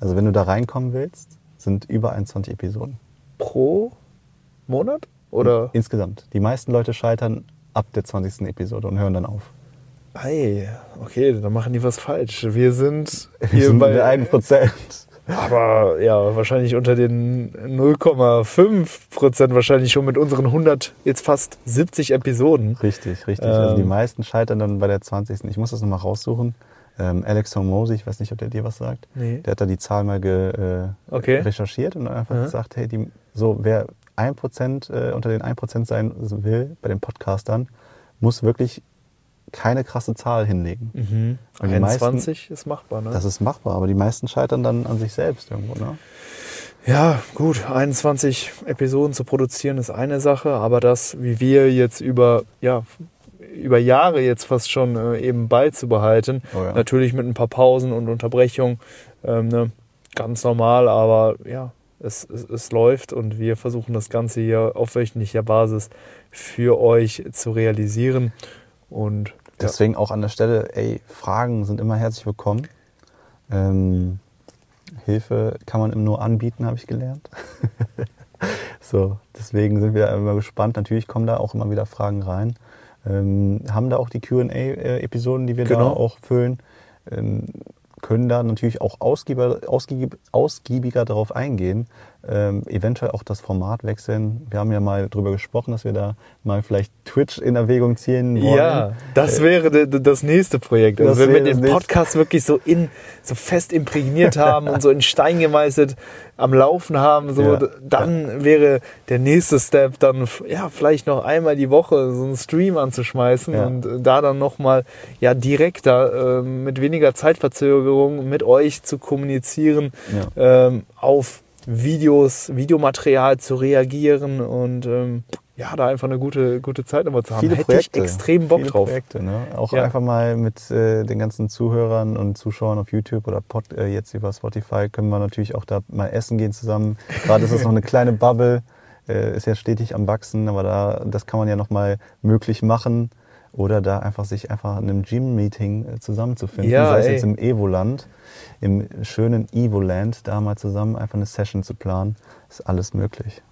also 0.00 0.16
wenn 0.16 0.24
du 0.24 0.32
da 0.32 0.42
reinkommen 0.42 0.92
willst, 0.92 1.38
sind 1.56 1.84
über 1.84 2.12
21 2.12 2.54
Episoden. 2.54 2.98
Pro 3.38 3.92
Monat? 4.66 5.08
Oder? 5.30 5.70
Insgesamt. 5.72 6.26
Die 6.32 6.40
meisten 6.40 6.72
Leute 6.72 6.92
scheitern 6.92 7.44
ab 7.72 7.86
der 7.94 8.04
20. 8.04 8.46
Episode 8.48 8.88
und 8.88 8.98
hören 8.98 9.14
dann 9.14 9.26
auf. 9.26 9.50
Ei, 10.14 10.68
okay, 11.00 11.40
dann 11.40 11.52
machen 11.52 11.72
die 11.72 11.82
was 11.82 11.98
falsch. 11.98 12.46
Wir 12.50 12.72
sind 12.72 13.28
hier 13.50 13.66
sind 13.66 13.78
bei 13.78 14.04
1%. 14.04 14.70
Aber 15.26 16.00
ja, 16.00 16.34
wahrscheinlich 16.36 16.74
unter 16.74 16.94
den 16.94 17.52
0,5 17.52 19.10
Prozent, 19.10 19.54
wahrscheinlich 19.54 19.92
schon 19.92 20.04
mit 20.04 20.18
unseren 20.18 20.46
100, 20.46 20.94
jetzt 21.04 21.24
fast 21.24 21.58
70 21.64 22.12
Episoden. 22.12 22.76
Richtig, 22.82 23.26
richtig. 23.26 23.48
Ähm, 23.48 23.54
also 23.54 23.76
die 23.76 23.82
ähm. 23.82 23.88
meisten 23.88 24.24
scheitern 24.24 24.58
dann 24.58 24.78
bei 24.78 24.88
der 24.88 25.00
20. 25.00 25.44
Ich 25.44 25.56
muss 25.56 25.70
das 25.70 25.80
nochmal 25.80 26.00
raussuchen. 26.00 26.54
Ähm, 26.98 27.24
Alex 27.26 27.56
Hormozy, 27.56 27.94
ich 27.94 28.06
weiß 28.06 28.20
nicht, 28.20 28.32
ob 28.32 28.38
der 28.38 28.48
dir 28.48 28.64
was 28.64 28.78
sagt. 28.78 29.08
Nee. 29.14 29.38
Der 29.38 29.52
hat 29.52 29.60
da 29.60 29.66
die 29.66 29.78
Zahl 29.78 30.04
mal 30.04 30.20
ge, 30.20 30.50
äh, 30.50 30.88
okay. 31.10 31.38
recherchiert 31.38 31.96
und 31.96 32.08
einfach 32.08 32.34
mhm. 32.34 32.42
gesagt, 32.42 32.76
hey, 32.76 32.86
die, 32.86 33.10
so 33.32 33.58
wer 33.62 33.86
1% 34.16 34.92
äh, 34.92 35.12
unter 35.12 35.30
den 35.30 35.42
1% 35.42 35.86
sein 35.86 36.12
will 36.18 36.76
bei 36.82 36.88
den 36.88 37.00
Podcastern, 37.00 37.68
muss 38.20 38.42
wirklich 38.42 38.82
keine 39.52 39.84
krasse 39.84 40.14
Zahl 40.14 40.46
hinlegen. 40.46 40.90
Mhm. 40.92 41.38
21 41.60 42.00
meisten, 42.00 42.52
ist 42.52 42.66
machbar, 42.66 43.02
ne? 43.02 43.10
Das 43.10 43.24
ist 43.24 43.40
machbar, 43.40 43.76
aber 43.76 43.86
die 43.86 43.94
meisten 43.94 44.28
scheitern 44.28 44.62
dann 44.62 44.86
an 44.86 44.98
sich 44.98 45.12
selbst 45.12 45.50
irgendwo, 45.50 45.74
ne? 45.74 45.98
Ja, 46.84 47.22
gut, 47.34 47.70
21 47.70 48.50
Episoden 48.66 49.12
zu 49.12 49.22
produzieren 49.22 49.78
ist 49.78 49.90
eine 49.90 50.18
Sache, 50.18 50.50
aber 50.50 50.80
das, 50.80 51.16
wie 51.20 51.38
wir 51.38 51.72
jetzt 51.72 52.00
über, 52.00 52.42
ja, 52.60 52.82
über 53.54 53.78
Jahre 53.78 54.20
jetzt 54.20 54.44
fast 54.44 54.70
schon 54.70 54.96
äh, 54.96 55.18
eben 55.18 55.48
beizubehalten, 55.48 56.42
oh 56.54 56.64
ja. 56.64 56.72
natürlich 56.72 57.12
mit 57.12 57.24
ein 57.24 57.34
paar 57.34 57.46
Pausen 57.46 57.92
und 57.92 58.08
Unterbrechungen, 58.08 58.80
ähm, 59.22 59.48
ne, 59.48 59.70
ganz 60.16 60.42
normal, 60.42 60.88
aber 60.88 61.36
ja, 61.44 61.70
es, 62.00 62.24
es, 62.24 62.44
es 62.50 62.72
läuft 62.72 63.12
und 63.12 63.38
wir 63.38 63.56
versuchen 63.56 63.92
das 63.92 64.10
Ganze 64.10 64.40
hier 64.40 64.72
auf 64.74 64.96
wöchentlicher 64.96 65.42
Basis 65.42 65.88
für 66.30 66.80
euch 66.80 67.22
zu 67.30 67.52
realisieren. 67.52 68.32
Und 68.90 69.34
Deswegen 69.62 69.96
auch 69.96 70.10
an 70.10 70.20
der 70.20 70.28
Stelle, 70.28 70.74
ey, 70.74 71.00
Fragen 71.06 71.64
sind 71.64 71.80
immer 71.80 71.96
herzlich 71.96 72.26
willkommen. 72.26 72.68
Ähm, 73.50 74.18
Hilfe 75.04 75.58
kann 75.66 75.80
man 75.80 75.92
immer 75.92 76.02
nur 76.02 76.22
anbieten, 76.22 76.66
habe 76.66 76.76
ich 76.76 76.86
gelernt. 76.86 77.28
so, 78.80 79.18
deswegen 79.36 79.80
sind 79.80 79.94
wir 79.94 80.08
immer 80.08 80.34
gespannt. 80.34 80.76
Natürlich 80.76 81.06
kommen 81.06 81.26
da 81.26 81.36
auch 81.36 81.54
immer 81.54 81.70
wieder 81.70 81.86
Fragen 81.86 82.22
rein. 82.22 82.56
Ähm, 83.06 83.62
haben 83.70 83.90
da 83.90 83.96
auch 83.96 84.08
die 84.08 84.20
QA-Episoden, 84.20 85.46
die 85.46 85.56
wir 85.56 85.64
genau. 85.64 85.90
da 85.90 85.90
auch 85.90 86.18
füllen. 86.18 86.58
Ähm, 87.10 87.46
können 88.00 88.28
da 88.28 88.42
natürlich 88.42 88.80
auch 88.80 89.00
ausgiebiger, 89.00 89.60
ausgiebig, 89.66 90.18
ausgiebiger 90.32 91.04
darauf 91.04 91.34
eingehen, 91.34 91.86
ähm, 92.28 92.62
eventuell 92.68 93.10
auch 93.10 93.22
das 93.22 93.40
Format 93.40 93.82
wechseln. 93.82 94.46
Wir 94.48 94.60
haben 94.60 94.70
ja 94.70 94.80
mal 94.80 95.08
drüber 95.08 95.32
gesprochen, 95.32 95.72
dass 95.72 95.84
wir 95.84 95.92
da 95.92 96.14
mal 96.44 96.62
vielleicht 96.62 96.92
Twitch 97.04 97.38
in 97.38 97.56
Erwägung 97.56 97.96
ziehen 97.96 98.40
wollen. 98.40 98.56
Ja, 98.56 98.92
das 99.14 99.40
äh, 99.40 99.42
wäre 99.42 99.88
das 99.88 100.22
nächste 100.22 100.60
Projekt. 100.60 101.00
Also 101.00 101.20
wenn 101.20 101.34
wir 101.34 101.42
den 101.42 101.60
Podcast 101.60 102.14
wirklich 102.14 102.44
so 102.44 102.60
in 102.64 102.90
so 103.22 103.34
fest 103.34 103.72
imprägniert 103.72 104.36
haben 104.36 104.68
und 104.68 104.82
so 104.82 104.90
in 104.90 105.02
Stein 105.02 105.40
gemeißelt 105.40 105.96
am 106.36 106.54
Laufen 106.54 106.98
haben, 106.98 107.34
so 107.34 107.42
ja. 107.42 107.58
dann 107.80 108.44
wäre 108.44 108.80
der 109.08 109.18
nächste 109.18 109.58
Step 109.58 109.98
dann 109.98 110.28
ja 110.46 110.68
vielleicht 110.68 111.06
noch 111.06 111.24
einmal 111.24 111.56
die 111.56 111.70
Woche 111.70 112.12
so 112.12 112.24
einen 112.24 112.36
Stream 112.36 112.76
anzuschmeißen 112.76 113.54
ja. 113.54 113.66
und 113.66 113.86
da 114.02 114.20
dann 114.20 114.38
noch 114.38 114.58
mal 114.58 114.84
ja 115.20 115.34
direkter 115.34 116.38
äh, 116.38 116.42
mit 116.42 116.80
weniger 116.80 117.14
Zeitverzögerung 117.14 118.28
mit 118.28 118.42
euch 118.42 118.82
zu 118.82 118.98
kommunizieren 118.98 119.92
ähm, 120.36 120.84
auf 120.96 121.42
Videos, 121.66 122.54
Videomaterial 122.54 123.38
zu 123.38 123.54
reagieren 123.54 124.40
und 124.40 124.86
ähm, 124.86 125.24
ja, 125.56 125.76
da 125.76 125.86
einfach 125.86 126.08
eine 126.08 126.18
gute, 126.18 126.60
gute 126.60 126.84
Zeit 126.84 127.04
nochmal 127.04 127.22
zu 127.22 127.34
haben. 127.34 127.40
Viele 127.40 127.56
Hätte 127.56 127.66
Projekte, 127.66 127.98
ich 127.98 128.04
extrem 128.04 128.48
Bock 128.48 128.64
drauf. 128.64 128.88
Projekte, 128.88 129.22
ne? 129.22 129.46
Auch 129.54 129.72
Ja. 129.72 129.84
einfach 129.84 130.00
mal 130.00 130.36
mit 130.36 130.70
äh, 130.70 131.04
den 131.04 131.18
ganzen 131.18 131.48
Zuhörern 131.48 132.16
und 132.16 132.38
Zuschauern 132.38 132.78
auf 132.78 132.90
YouTube 132.90 133.28
oder 133.28 133.40
Pod, 133.40 133.72
äh, 133.72 133.86
jetzt 133.88 134.14
über 134.14 134.32
Spotify 134.32 134.88
können 134.90 135.08
wir 135.10 135.18
natürlich 135.18 135.54
auch 135.54 135.64
da 135.64 135.80
mal 135.88 136.08
essen 136.08 136.38
gehen 136.38 136.52
zusammen. 136.52 136.96
Gerade 137.24 137.44
ist 137.44 137.52
es 137.52 137.62
noch 137.64 137.70
eine 137.70 137.82
kleine 137.82 138.12
Bubble, 138.12 138.62
äh, 139.08 139.36
ist 139.36 139.46
ja 139.46 139.54
stetig 139.54 139.94
am 139.94 140.06
wachsen, 140.06 140.48
aber 140.48 140.62
da 140.62 141.02
das 141.06 141.26
kann 141.26 141.38
man 141.38 141.48
ja 141.48 141.56
noch 141.56 141.70
mal 141.70 141.98
möglich 142.22 142.62
machen 142.62 143.10
oder 143.52 143.80
da 143.80 143.98
einfach 143.98 144.24
sich 144.24 144.50
einfach 144.50 144.78
in 144.78 144.88
einem 144.88 145.02
Gym-Meeting 145.02 145.86
äh, 145.86 146.00
zusammenzufinden, 146.00 146.70
Ja, 146.70 146.90
sei 146.90 147.00
es 147.00 147.06
ey. 147.06 147.12
jetzt 147.12 147.22
im 147.24 147.36
Evoland, 147.38 148.08
im 148.60 148.88
schönen 149.02 149.46
Evoland, 149.52 150.26
da 150.26 150.40
mal 150.40 150.56
zusammen 150.56 150.96
einfach 150.96 151.16
eine 151.16 151.26
Session 151.26 151.62
zu 151.62 151.74
planen, 151.74 152.16
ist 152.48 152.62
alles 152.62 152.94
möglich. 152.94 153.42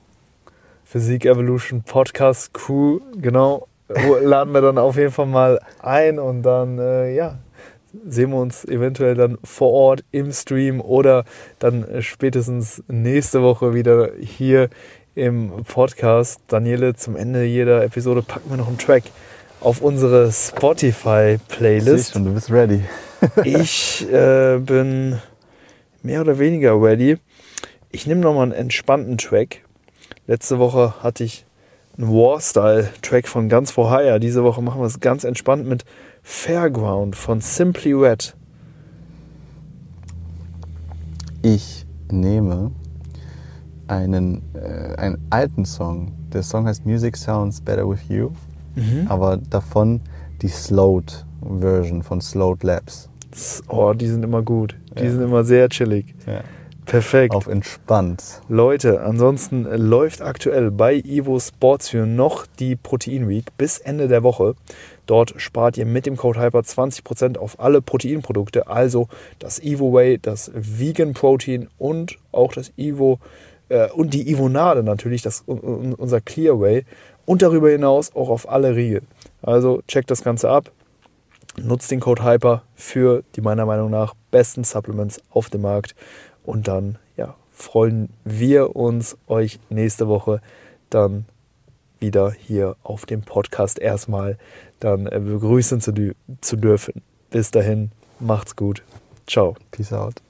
Physik 0.85 1.27
Evolution 1.27 1.83
Podcast 1.83 2.53
Crew, 2.55 3.01
genau. 3.17 3.67
Laden 4.23 4.55
wir 4.55 4.61
dann 4.61 4.79
auf 4.79 4.97
jeden 4.97 5.13
Fall 5.13 5.27
mal 5.27 5.61
ein 5.81 6.19
und 6.19 6.43
dann, 6.43 6.79
äh, 6.79 7.15
ja, 7.15 7.39
sehen 8.07 8.31
wir 8.31 8.39
uns 8.39 8.65
eventuell 8.65 9.15
dann 9.17 9.37
vor 9.43 9.73
Ort 9.73 10.05
im 10.13 10.33
Stream 10.33 10.81
oder 10.81 11.25
dann 11.59 11.85
äh, 11.85 12.03
spätestens 12.03 12.83
nächste 12.89 13.43
Woche 13.43 13.75
wieder 13.75 14.11
hier 14.21 14.71
im 15.15 15.65
Podcast. 15.65 16.41
Daniele, 16.47 16.95
zum 16.95 17.17
Ende 17.17 17.45
jeder 17.45 17.85
Episode 17.85 18.23
packen 18.23 18.51
wir 18.51 18.57
noch 18.57 18.69
einen 18.69 18.79
Track 18.79 19.05
auf 19.61 19.81
unsere 19.81 20.33
Spotify-Playlist. 20.33 22.12
schon, 22.12 22.25
du 22.25 22.35
bist 22.35 22.51
ready. 22.51 22.83
Ich 23.44 24.11
äh, 24.11 24.59
bin 24.59 25.18
mehr 26.03 26.23
oder 26.23 26.38
weniger 26.38 26.81
ready. 26.81 27.18
Ich 27.90 28.07
nehme 28.07 28.23
nochmal 28.23 28.44
einen 28.44 28.53
entspannten 28.53 29.18
Track. 29.18 29.62
Letzte 30.27 30.59
Woche 30.59 31.03
hatte 31.03 31.25
ich 31.25 31.44
einen 31.99 32.09
War-Style-Track 32.09 33.29
von 33.29 33.51
Guns 33.51 33.73
for 33.73 33.90
Hire. 33.90 34.20
Diese 34.20 34.42
Woche 34.42 34.62
machen 34.62 34.81
wir 34.81 34.87
es 34.87 35.01
ganz 35.01 35.25
entspannt 35.25 35.66
mit 35.66 35.85
Fairground 36.23 37.14
von 37.14 37.42
Simply 37.42 37.92
Red. 37.92 38.35
Ich 41.42 41.85
nehme 42.11 42.70
einen, 43.87 44.42
äh, 44.55 44.94
einen 44.96 45.18
alten 45.31 45.64
Song. 45.64 46.12
Der 46.33 46.42
Song 46.42 46.66
heißt 46.66 46.87
Music 46.87 47.16
Sounds 47.16 47.61
Better 47.61 47.88
With 47.88 48.01
You, 48.09 48.31
aber 49.09 49.37
davon 49.37 50.00
die 50.42 50.48
Slowed 50.48 51.24
Version 51.61 52.02
von 52.02 52.20
Slowed 52.20 52.62
Labs. 52.62 53.09
Oh, 53.68 53.92
die 53.92 54.06
sind 54.09 54.24
immer 54.24 54.42
gut. 54.42 54.76
Die 54.98 55.04
Ja. 55.04 55.11
sind 55.11 55.22
immer 55.22 55.44
sehr 55.44 55.68
chillig. 55.68 56.14
Ja. 56.26 56.42
Perfekt. 56.87 57.35
Auf 57.35 57.46
entspannt. 57.46 58.40
Leute, 58.48 59.02
ansonsten 59.02 59.64
äh, 59.64 59.76
läuft 59.76 60.22
aktuell 60.22 60.72
bei 60.72 60.96
Evo 60.96 61.38
Sports 61.38 61.88
für 61.90 62.04
noch 62.04 62.46
die 62.59 62.74
Protein 62.74 63.28
Week 63.28 63.56
bis 63.56 63.78
Ende 63.78 64.09
der 64.09 64.24
Woche. 64.24 64.54
Dort 65.06 65.35
spart 65.40 65.76
ihr 65.78 65.87
mit 65.87 66.06
dem 66.06 66.16
Code 66.16 66.40
Hyper 66.40 66.61
20% 66.61 67.38
auf 67.38 67.61
alle 67.61 67.80
Proteinprodukte, 67.80 68.66
also 68.66 69.09
das 69.38 69.61
Evo 69.62 69.92
Whey, 69.92 70.18
das 70.20 70.50
Vegan 70.54 71.12
Protein 71.14 71.68
und 71.78 72.16
auch 72.33 72.52
das 72.52 72.72
Evo 72.76 73.20
äh, 73.68 73.88
und 73.92 74.12
die 74.14 74.28
Ivonade 74.28 74.83
natürlich, 74.83 75.22
das, 75.22 75.44
un- 75.46 75.61
un- 75.61 75.94
unser 75.94 76.20
Clear 76.20 76.61
Whey 76.61 76.85
und 77.31 77.43
darüber 77.43 77.71
hinaus 77.71 78.12
auch 78.16 78.29
auf 78.29 78.49
alle 78.49 78.75
Riegel. 78.75 79.03
Also 79.40 79.83
checkt 79.87 80.11
das 80.11 80.25
Ganze 80.25 80.51
ab, 80.51 80.73
nutzt 81.57 81.88
den 81.93 82.01
Code 82.01 82.25
Hyper 82.25 82.64
für 82.75 83.23
die 83.37 83.40
meiner 83.40 83.66
Meinung 83.66 83.88
nach 83.88 84.14
besten 84.33 84.64
Supplements 84.64 85.21
auf 85.31 85.49
dem 85.49 85.61
Markt 85.61 85.95
und 86.43 86.66
dann 86.66 86.99
ja, 87.16 87.37
freuen 87.53 88.09
wir 88.25 88.75
uns, 88.75 89.16
euch 89.29 89.61
nächste 89.69 90.09
Woche 90.09 90.40
dann 90.90 91.25
wieder 92.01 92.33
hier 92.33 92.75
auf 92.83 93.07
dem 93.07 93.21
Podcast 93.23 93.79
erstmal 93.79 94.37
dann 94.81 95.07
äh, 95.07 95.21
begrüßen 95.21 95.81
zu, 95.81 95.93
zu 96.40 96.57
dürfen. 96.57 97.01
Bis 97.31 97.53
dahin, 97.53 97.93
macht's 98.19 98.57
gut. 98.57 98.83
Ciao. 99.29 99.55
Peace 99.71 99.93
out. 99.93 100.21